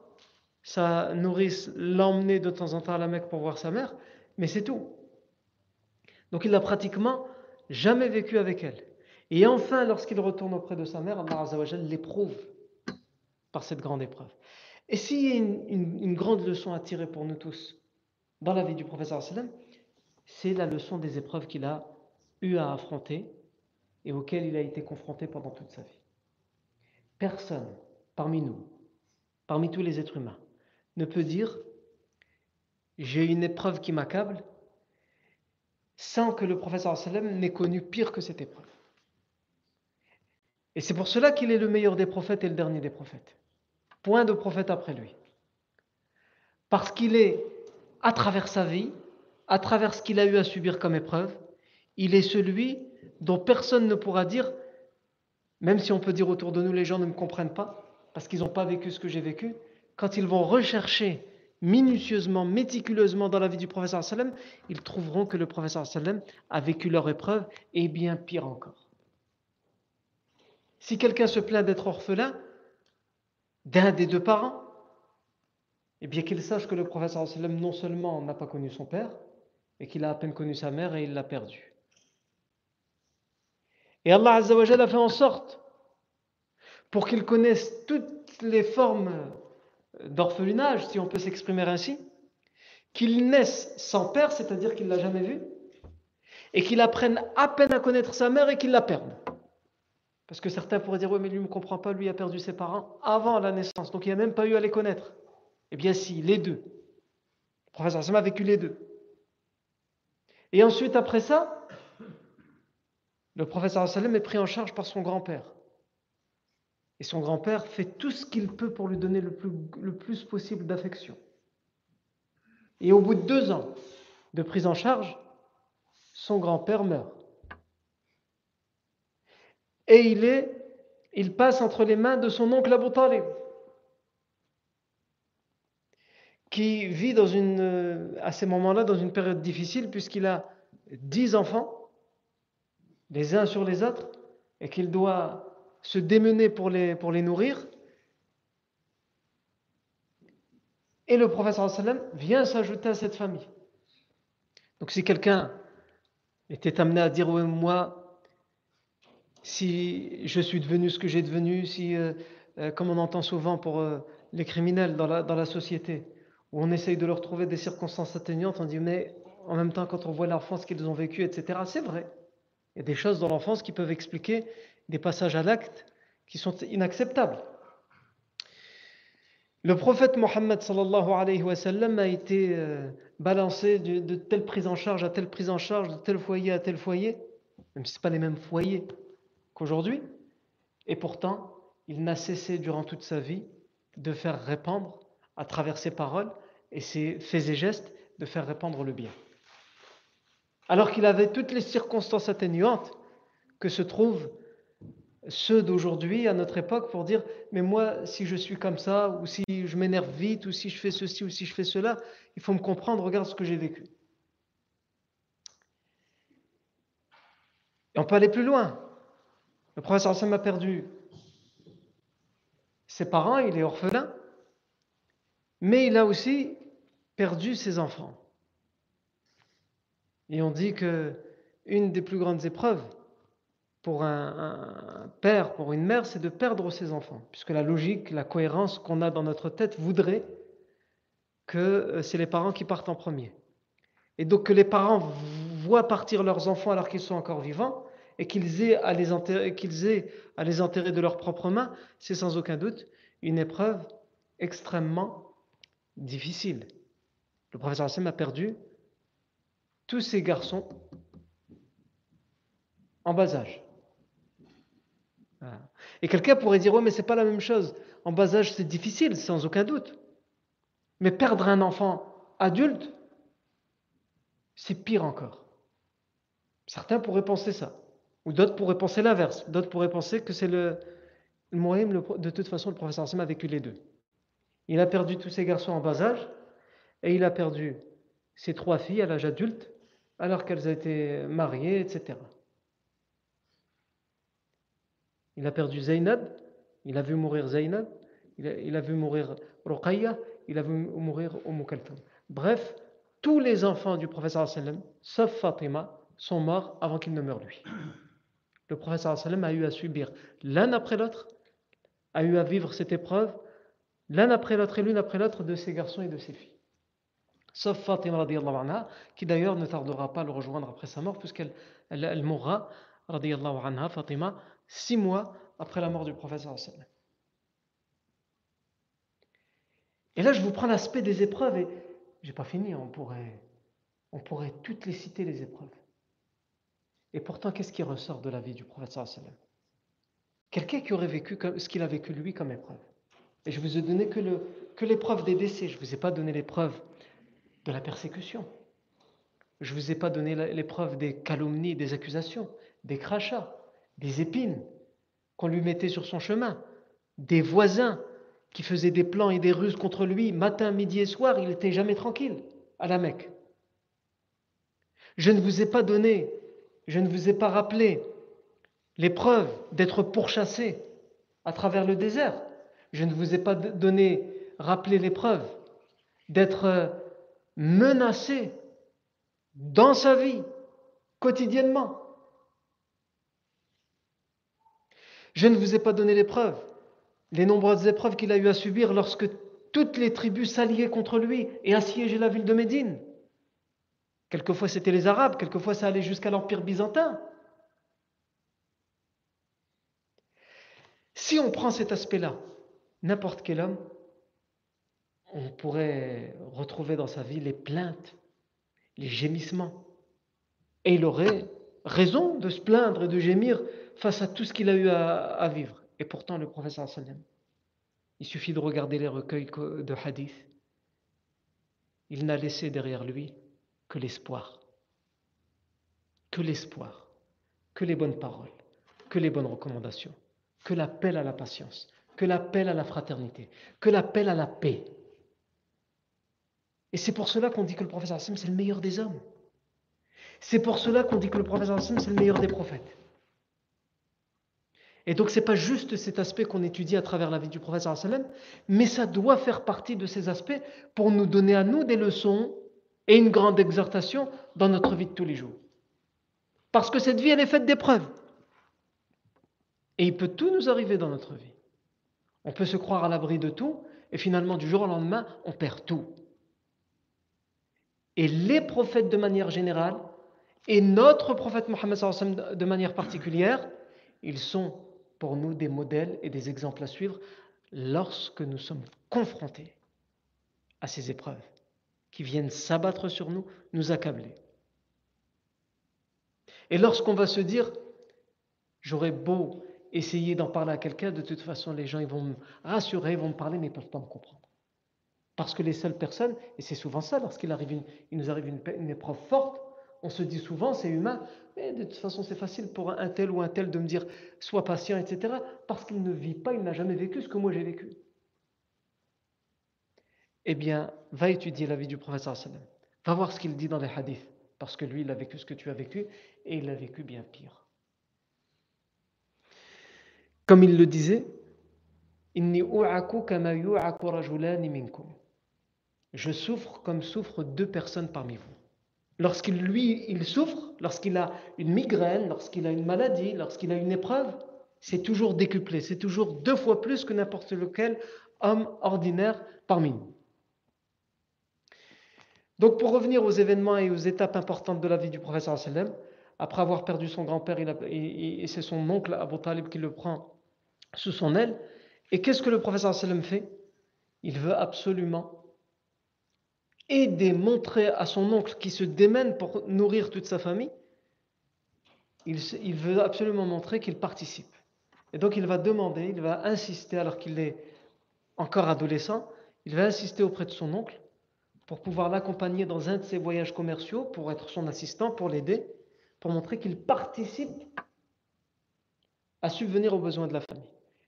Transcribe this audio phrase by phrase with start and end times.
[0.61, 3.93] sa nourrice l'emmenait de temps en temps à la Mecque pour voir sa mère,
[4.37, 5.02] mais c'est tout.
[6.33, 7.27] Donc il n'a pratiquement
[7.69, 8.83] jamais vécu avec elle.
[9.29, 12.35] Et enfin, lorsqu'il retourne auprès de sa mère, Allah l'éprouve
[13.51, 14.33] par cette grande épreuve.
[14.89, 17.79] Et s'il y a une, grande leçon à tirer pour nous tous
[18.41, 19.21] dans la vie du professeur
[20.25, 21.85] c'est la leçon des épreuves qu'il a
[22.41, 23.31] eu à affronter
[24.03, 26.01] et auxquelles il a été confronté pendant toute sa vie.
[27.19, 27.67] Personne
[28.15, 28.67] parmi nous,
[29.45, 30.39] parmi tous les êtres humains,
[30.97, 31.55] ne peut dire
[32.97, 34.43] j'ai une épreuve qui m'accable
[36.03, 38.67] sans que le professeur sallam n'ait connu pire que cette épreuve.
[40.75, 43.37] Et c'est pour cela qu'il est le meilleur des prophètes et le dernier des prophètes.
[44.01, 45.15] Point de prophète après lui.
[46.69, 47.45] Parce qu'il est,
[48.01, 48.91] à travers sa vie,
[49.47, 51.33] à travers ce qu'il a eu à subir comme épreuve,
[51.95, 52.79] il est celui
[53.21, 54.51] dont personne ne pourra dire,
[55.61, 58.27] même si on peut dire autour de nous les gens ne me comprennent pas, parce
[58.27, 59.55] qu'ils n'ont pas vécu ce que j'ai vécu,
[59.95, 61.25] quand ils vont rechercher
[61.63, 64.03] minutieusement, méticuleusement dans la vie du professeur
[64.67, 65.85] ils trouveront que le professeur
[66.49, 68.89] a vécu leur épreuve et bien pire encore.
[70.79, 72.37] Si quelqu'un se plaint d'être orphelin
[73.63, 74.61] d'un des deux parents,
[76.01, 79.09] eh bien qu'il sache que le professeur non seulement n'a pas connu son père,
[79.79, 81.73] et qu'il a à peine connu sa mère et il l'a perdu.
[84.03, 85.61] Et Allah a fait en sorte
[86.91, 89.31] pour qu'il connaisse toutes les formes
[90.03, 91.99] d'orphelinage, si on peut s'exprimer ainsi,
[92.93, 95.41] qu'il naisse sans père, c'est-à-dire qu'il ne l'a jamais vu,
[96.53, 99.11] et qu'il apprenne à peine à connaître sa mère et qu'il la perde.
[100.27, 102.53] Parce que certains pourraient dire, oui, mais lui ne comprend pas, lui a perdu ses
[102.53, 105.13] parents avant la naissance, donc il n'a même pas eu à les connaître.
[105.71, 106.63] Eh bien si, les deux.
[107.67, 108.77] Le professeur Sam a vécu les deux.
[110.51, 111.67] Et ensuite, après ça,
[113.35, 115.43] le professeur Salem est pris en charge par son grand-père.
[116.99, 119.51] Et son grand-père fait tout ce qu'il peut pour lui donner le plus,
[119.81, 121.17] le plus possible d'affection.
[122.79, 123.73] Et au bout de deux ans
[124.33, 125.17] de prise en charge,
[126.13, 127.13] son grand-père meurt.
[129.87, 130.65] Et il, est,
[131.13, 133.23] il passe entre les mains de son oncle Abu Talib,
[136.49, 140.49] qui vit dans une, à ces moments-là dans une période difficile puisqu'il a
[140.91, 141.89] dix enfants,
[143.09, 144.11] les uns sur les autres,
[144.59, 145.52] et qu'il doit
[145.83, 147.67] se démener pour les, pour les nourrir.
[151.07, 153.47] Et le professeur sallam vient s'ajouter à cette famille.
[154.79, 155.51] Donc si quelqu'un
[156.49, 158.19] était amené à dire oui, moi,
[159.43, 162.13] si je suis devenu ce que j'ai devenu, si, euh,
[162.57, 163.99] euh, comme on entend souvent pour euh,
[164.31, 166.05] les criminels dans la, dans la société,
[166.53, 169.85] où on essaye de leur trouver des circonstances atténuantes, on dit mais en même temps
[169.85, 172.09] quand on voit l'enfance qu'ils ont vécue, etc., c'est vrai.
[172.75, 174.45] Il y a des choses dans l'enfance qui peuvent expliquer
[174.89, 175.85] des passages à l'acte
[176.27, 177.43] qui sont inacceptables.
[179.65, 182.89] Le prophète Mohammed a été euh,
[183.19, 186.59] balancé de, telle prise en charge à telle prise en charge, de tel foyer à
[186.59, 187.17] tel foyer,
[187.75, 188.85] même si ce pas les mêmes foyers
[189.53, 190.01] qu'aujourd'hui.
[190.85, 191.55] Et pourtant,
[191.87, 193.43] il n'a cessé durant toute sa vie
[193.95, 194.99] de faire répandre,
[195.37, 196.31] à travers ses paroles
[196.71, 199.09] et ses faits et gestes, de faire répandre le bien.
[200.69, 202.91] Alors qu'il avait toutes les circonstances atténuantes
[203.59, 204.29] que se trouvent
[205.29, 209.25] ceux d'aujourd'hui à notre époque pour dire mais moi si je suis comme ça ou
[209.25, 211.97] si je m'énerve vite ou si je fais ceci ou si je fais cela
[212.35, 213.85] il faut me comprendre regarde ce que j'ai vécu
[217.95, 218.77] et on peut aller plus loin
[219.77, 220.83] le professeur Hassan a perdu
[222.93, 224.13] ses parents, il est orphelin,
[225.61, 226.55] mais il a aussi
[227.15, 228.15] perdu ses enfants.
[230.33, 231.13] Et on dit que
[231.67, 232.83] une des plus grandes épreuves
[233.83, 238.23] pour un, père, pour une mère, c'est de perdre ses enfants, puisque la logique, la
[238.23, 240.25] cohérence qu'on a dans notre tête voudrait
[241.45, 243.31] que euh, c'est les parents qui partent en premier.
[244.17, 245.11] Et donc que les parents
[245.59, 247.85] voient partir leurs enfants alors qu'ils sont encore vivants,
[248.17, 252.15] et qu'ils aient, à les enterrer, aient à les enterrer de leurs propres mains, c'est
[252.15, 252.87] sans aucun doute
[253.21, 253.85] une épreuve
[254.39, 255.27] extrêmement
[255.95, 256.67] difficile.
[257.51, 258.55] Le professeur Hassan a perdu
[259.93, 260.67] tous ces garçons
[263.05, 263.61] en bas âge.
[266.01, 267.75] Et quelqu'un pourrait dire, oui, mais c'est pas la même chose.
[268.03, 269.99] En bas âge, c'est difficile, sans aucun doute.
[270.99, 272.91] Mais perdre un enfant adulte,
[274.55, 275.45] c'est pire encore.
[276.65, 277.79] Certains pourraient penser ça.
[278.25, 279.47] Ou d'autres pourraient penser l'inverse.
[279.47, 280.79] D'autres pourraient penser que c'est le,
[281.51, 283.79] le de toute façon, le professeur Hassan a vécu les deux.
[284.67, 286.27] Il a perdu tous ses garçons en bas âge,
[287.03, 287.77] et il a perdu
[288.33, 289.69] ses trois filles à l'âge adulte,
[290.23, 292.17] alors qu'elles étaient mariées, etc.
[295.35, 296.21] Il a perdu Zainab,
[296.85, 297.85] il a vu mourir Zainab,
[298.37, 301.65] il a, vu mourir Ruqayya, il a vu mourir Umm
[302.29, 302.73] Bref,
[303.21, 307.61] tous les enfants du professeur sallam, sauf Fatima, sont morts avant qu'il ne meure lui.
[308.69, 310.09] Le professeur sallam a eu à subir
[310.41, 311.27] l'un après l'autre,
[312.13, 313.35] a eu à vivre cette épreuve,
[314.07, 316.52] l'un après l'autre et l'une après l'autre de ses garçons et de ses filles.
[317.53, 321.53] Sauf Fatima anha, qui d'ailleurs ne tardera pas à le rejoindre après sa mort, puisqu'elle
[321.89, 322.69] elle, mourra,
[323.07, 326.55] anha, Fatima, six mois après la mort du professeur
[330.15, 331.67] Et là, je vous prends l'aspect des épreuves et
[332.23, 333.39] j'ai pas fini, on pourrait,
[334.11, 335.69] on pourrait toutes les citer, les épreuves.
[337.13, 339.05] Et pourtant, qu'est-ce qui ressort de la vie du professeur
[340.49, 342.79] Quelqu'un qui aurait vécu ce qu'il a vécu lui comme épreuve.
[343.45, 344.41] Et je vous ai donné que, le,
[344.75, 346.79] que l'épreuve des décès, je ne vous ai pas donné l'épreuve
[347.65, 348.45] de la persécution.
[349.61, 352.49] Je ne vous ai pas donné l'épreuve des calomnies, des accusations,
[352.83, 353.55] des crachats
[353.97, 354.61] des épines
[355.37, 356.61] qu'on lui mettait sur son chemin,
[357.17, 357.99] des voisins
[358.53, 361.71] qui faisaient des plans et des ruses contre lui matin, midi et soir, il n'était
[361.71, 362.43] jamais tranquille
[362.79, 363.29] à la Mecque.
[365.17, 366.29] Je ne vous ai pas donné,
[366.87, 368.01] je ne vous ai pas rappelé
[368.97, 370.79] l'épreuve d'être pourchassé
[371.45, 372.41] à travers le désert.
[372.93, 374.23] Je ne vous ai pas donné,
[374.59, 375.43] rappelé l'épreuve
[376.29, 376.91] d'être
[377.55, 378.51] menacé
[379.55, 380.41] dans sa vie
[381.19, 381.99] quotidiennement.
[385.33, 386.63] Je ne vous ai pas donné l'épreuve,
[387.31, 389.27] les nombreuses épreuves qu'il a eu à subir lorsque
[389.71, 392.99] toutes les tribus s'alliaient contre lui et assiégeaient la ville de Médine.
[394.29, 397.19] Quelquefois c'était les Arabes, quelquefois ça allait jusqu'à l'Empire byzantin.
[401.15, 402.35] Si on prend cet aspect-là,
[403.01, 403.77] n'importe quel homme,
[405.33, 408.15] on pourrait retrouver dans sa vie les plaintes,
[408.97, 409.85] les gémissements.
[410.85, 411.45] Et il aurait
[411.85, 413.61] raison de se plaindre et de gémir
[413.95, 415.81] face à tout ce qu'il a eu à, vivre.
[415.99, 417.21] Et pourtant, le professeur sallam,
[418.19, 420.33] il suffit de regarder les recueils de hadith.
[422.09, 423.33] Il n'a laissé derrière lui
[423.89, 424.59] que l'espoir.
[426.31, 427.07] Que l'espoir.
[427.73, 428.51] Que les bonnes paroles.
[429.09, 430.13] Que les bonnes recommandations.
[430.63, 431.87] Que l'appel à la patience.
[432.15, 433.49] Que l'appel à la fraternité.
[433.79, 434.83] Que l'appel à la paix.
[436.93, 439.19] Et c'est pour cela qu'on dit que le professeur Hassan, c'est le meilleur des hommes.
[440.39, 442.97] C'est pour cela qu'on dit que le professeur Hassan, c'est le meilleur des prophètes.
[445.05, 447.59] Et donc, ce n'est pas juste cet aspect qu'on étudie à travers la vie du
[447.79, 448.25] sallam,
[448.69, 450.61] mais ça doit faire partie de ces aspects
[450.95, 452.55] pour nous donner à nous des leçons
[453.07, 455.55] et une grande exhortation dans notre vie de tous les jours.
[456.71, 458.07] Parce que cette vie, elle est faite d'épreuves.
[459.97, 461.51] Et il peut tout nous arriver dans notre vie.
[462.45, 465.51] On peut se croire à l'abri de tout, et finalement, du jour au lendemain, on
[465.51, 466.05] perd tout.
[468.15, 469.95] Et les prophètes de manière générale,
[470.67, 473.69] et notre prophète Mohammed de manière particulière,
[474.21, 474.79] ils sont
[475.19, 477.19] pour nous des modèles et des exemples à suivre
[477.71, 479.73] lorsque nous sommes confrontés
[480.81, 481.41] à ces épreuves
[482.11, 484.35] qui viennent s'abattre sur nous, nous accabler.
[486.69, 487.71] Et lorsqu'on va se dire,
[488.81, 493.13] j'aurais beau essayer d'en parler à quelqu'un, de toute façon les gens vont me rassurer,
[493.13, 494.42] ils vont me parler, mais ils ne peuvent pas me comprendre.
[495.35, 497.49] Parce que les seules personnes, et c'est souvent ça, lorsqu'il
[498.11, 499.59] nous arrive une épreuve forte,
[500.03, 501.25] on se dit souvent, c'est humain,
[501.55, 504.05] mais de toute façon, c'est facile pour un tel ou un tel de me dire,
[504.39, 505.35] sois patient, etc.,
[505.67, 507.97] parce qu'il ne vit pas, il n'a jamais vécu ce que moi j'ai vécu.
[510.45, 512.35] Eh bien, va étudier la vie du professeur.
[513.05, 514.27] Va voir ce qu'il dit dans les hadiths,
[514.59, 516.05] parce que lui, il a vécu ce que tu as vécu,
[516.45, 517.65] et il a vécu bien pire.
[520.45, 521.25] Comme il le disait,
[526.13, 528.53] Je souffre comme souffrent deux personnes parmi vous.
[529.19, 533.91] Lorsqu'il lui, il souffre, lorsqu'il a une migraine, lorsqu'il a une maladie, lorsqu'il a une
[533.91, 534.35] épreuve,
[534.79, 537.99] c'est toujours décuplé, c'est toujours deux fois plus que n'importe lequel
[538.41, 540.13] homme ordinaire parmi nous.
[542.59, 545.93] Donc pour revenir aux événements et aux étapes importantes de la vie du professeur sallam,
[546.39, 550.35] après avoir perdu son grand-père, et c'est son oncle Abu Talib qui le prend
[550.95, 551.59] sous son aile.
[552.11, 553.49] Et qu'est-ce que le professeur sallam fait?
[554.21, 555.42] Il veut absolument
[557.01, 560.71] aider, montrer à son oncle qui se démène pour nourrir toute sa famille,
[562.25, 564.55] il, veut absolument montrer qu'il participe.
[565.11, 567.55] Et donc il va demander, il va insister alors qu'il est
[568.37, 569.29] encore adolescent,
[569.65, 570.99] il va insister auprès de son oncle
[571.65, 575.65] pour pouvoir l'accompagner dans un de ses voyages commerciaux, pour être son assistant, pour l'aider,
[576.19, 577.49] pour montrer qu'il participe
[579.41, 580.63] à subvenir aux besoins de la famille.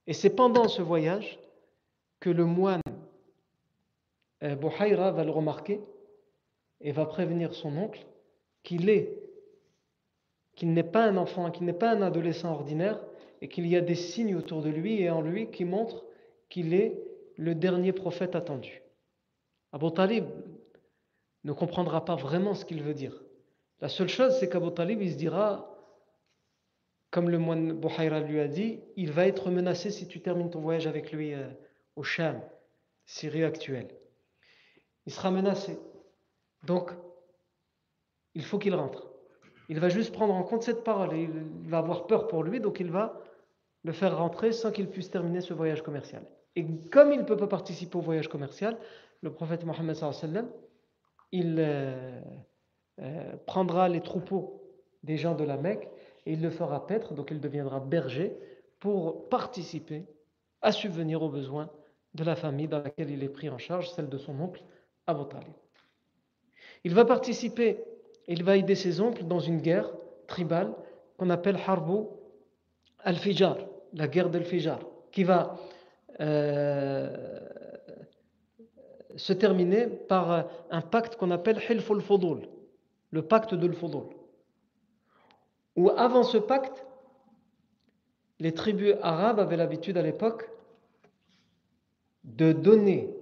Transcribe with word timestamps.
Et 0.07 0.13
c'est 0.13 0.29
pendant 0.29 0.67
ce 0.67 0.81
voyage 0.81 1.39
que 2.19 2.29
le 2.29 2.45
moine 2.45 2.81
Bouhaïra 4.53 5.11
va 5.11 5.23
le 5.23 5.31
remarquer 5.31 5.81
et 6.81 6.91
va 6.91 7.05
prévenir 7.05 7.53
son 7.53 7.75
oncle 7.77 8.05
qu'il 8.63 8.89
est, 8.89 9.17
qu'il 10.55 10.73
n'est 10.73 10.83
pas 10.83 11.05
un 11.05 11.17
enfant, 11.17 11.51
qu'il 11.51 11.65
n'est 11.65 11.73
pas 11.73 11.91
un 11.91 12.01
adolescent 12.01 12.51
ordinaire 12.51 12.99
et 13.41 13.47
qu'il 13.47 13.67
y 13.67 13.75
a 13.75 13.81
des 13.81 13.95
signes 13.95 14.35
autour 14.35 14.61
de 14.61 14.69
lui 14.69 15.01
et 15.01 15.09
en 15.09 15.21
lui 15.21 15.49
qui 15.51 15.65
montrent 15.65 16.05
qu'il 16.49 16.73
est 16.73 17.01
le 17.37 17.55
dernier 17.55 17.91
prophète 17.91 18.35
attendu. 18.35 18.81
Abu 19.71 19.91
Talib 19.91 20.25
ne 21.43 21.51
comprendra 21.51 22.05
pas 22.05 22.15
vraiment 22.15 22.53
ce 22.53 22.65
qu'il 22.65 22.81
veut 22.81 22.93
dire. 22.93 23.23
La 23.81 23.89
seule 23.89 24.07
chose, 24.07 24.37
c'est 24.39 24.49
qu'Abu 24.49 24.71
Talib, 24.71 25.01
il 25.01 25.11
se 25.11 25.17
dira, 25.17 25.77
comme 27.11 27.29
le 27.29 27.37
moine 27.37 27.73
Bouhaïra 27.73 28.21
lui 28.21 28.39
a 28.39 28.47
dit, 28.47 28.79
il 28.95 29.11
va 29.11 29.27
être 29.27 29.51
menacé 29.51 29.91
si 29.91 30.07
tu 30.07 30.21
termines 30.21 30.49
ton 30.49 30.61
voyage 30.61 30.87
avec 30.87 31.11
lui 31.11 31.33
euh, 31.33 31.47
au 31.95 32.03
Sham, 32.03 32.41
Syrie 33.05 33.43
actuelle 33.43 33.89
il 35.05 35.13
sera 35.13 35.31
menacé. 35.31 35.79
Donc, 36.63 36.91
il 38.33 38.43
faut 38.43 38.57
qu'il 38.57 38.75
rentre. 38.75 39.07
Il 39.69 39.79
va 39.79 39.89
juste 39.89 40.13
prendre 40.13 40.33
en 40.33 40.43
compte 40.43 40.63
cette 40.63 40.83
parole 40.83 41.13
et 41.13 41.23
il 41.23 41.69
va 41.69 41.79
avoir 41.79 42.07
peur 42.07 42.27
pour 42.27 42.43
lui, 42.43 42.59
donc 42.59 42.79
il 42.79 42.91
va 42.91 43.21
le 43.83 43.91
faire 43.91 44.17
rentrer 44.17 44.51
sans 44.51 44.71
qu'il 44.71 44.89
puisse 44.89 45.09
terminer 45.09 45.41
ce 45.41 45.53
voyage 45.53 45.81
commercial. 45.81 46.23
Et 46.55 46.65
comme 46.91 47.11
il 47.11 47.19
ne 47.19 47.23
peut 47.23 47.37
pas 47.37 47.47
participer 47.47 47.97
au 47.97 48.01
voyage 48.01 48.27
commercial, 48.27 48.77
le 49.21 49.31
prophète 49.31 49.65
Mohammed 49.65 49.97
il 51.31 51.55
euh, 51.59 52.21
euh, 53.01 53.35
prendra 53.45 53.89
les 53.89 54.01
troupeaux 54.01 54.61
des 55.03 55.17
gens 55.17 55.35
de 55.35 55.43
la 55.43 55.57
Mecque 55.57 55.89
et 56.25 56.33
il 56.33 56.41
le 56.41 56.49
fera 56.49 56.85
paître, 56.85 57.13
donc 57.13 57.29
il 57.31 57.39
deviendra 57.39 57.79
berger 57.79 58.37
pour 58.79 59.29
participer 59.29 60.05
à 60.61 60.71
subvenir 60.71 61.21
aux 61.21 61.29
besoins 61.29 61.69
de 62.13 62.23
la 62.23 62.35
famille 62.35 62.67
dans 62.67 62.81
laquelle 62.81 63.09
il 63.09 63.23
est 63.23 63.29
pris 63.29 63.49
en 63.49 63.57
charge, 63.57 63.91
celle 63.91 64.09
de 64.09 64.17
son 64.17 64.39
oncle 64.39 64.63
Il 66.83 66.93
va 66.93 67.05
participer, 67.05 67.83
il 68.27 68.43
va 68.43 68.57
aider 68.57 68.75
ses 68.75 69.01
oncles 69.01 69.25
dans 69.25 69.39
une 69.39 69.59
guerre 69.59 69.91
tribale 70.27 70.73
qu'on 71.17 71.29
appelle 71.29 71.57
Harbu 71.65 72.07
al-Fijar, 72.99 73.57
la 73.93 74.07
guerre 74.07 74.29
d'al-Fijar, 74.29 74.79
qui 75.11 75.23
va 75.23 75.57
euh, 76.19 77.39
se 79.15 79.33
terminer 79.33 79.87
par 79.87 80.47
un 80.69 80.81
pacte 80.81 81.15
qu'on 81.15 81.31
appelle 81.31 81.61
Hilf 81.69 81.89
al 81.91 82.01
le 83.11 83.21
pacte 83.21 83.53
de 83.53 83.67
al 83.67 83.75
Ou 85.75 85.89
avant 85.91 86.23
ce 86.23 86.37
pacte, 86.37 86.85
les 88.39 88.53
tribus 88.53 88.95
arabes 89.01 89.39
avaient 89.39 89.55
l'habitude 89.55 89.97
à 89.97 90.01
l'époque 90.01 90.49
de 92.23 92.51
donner 92.51 93.15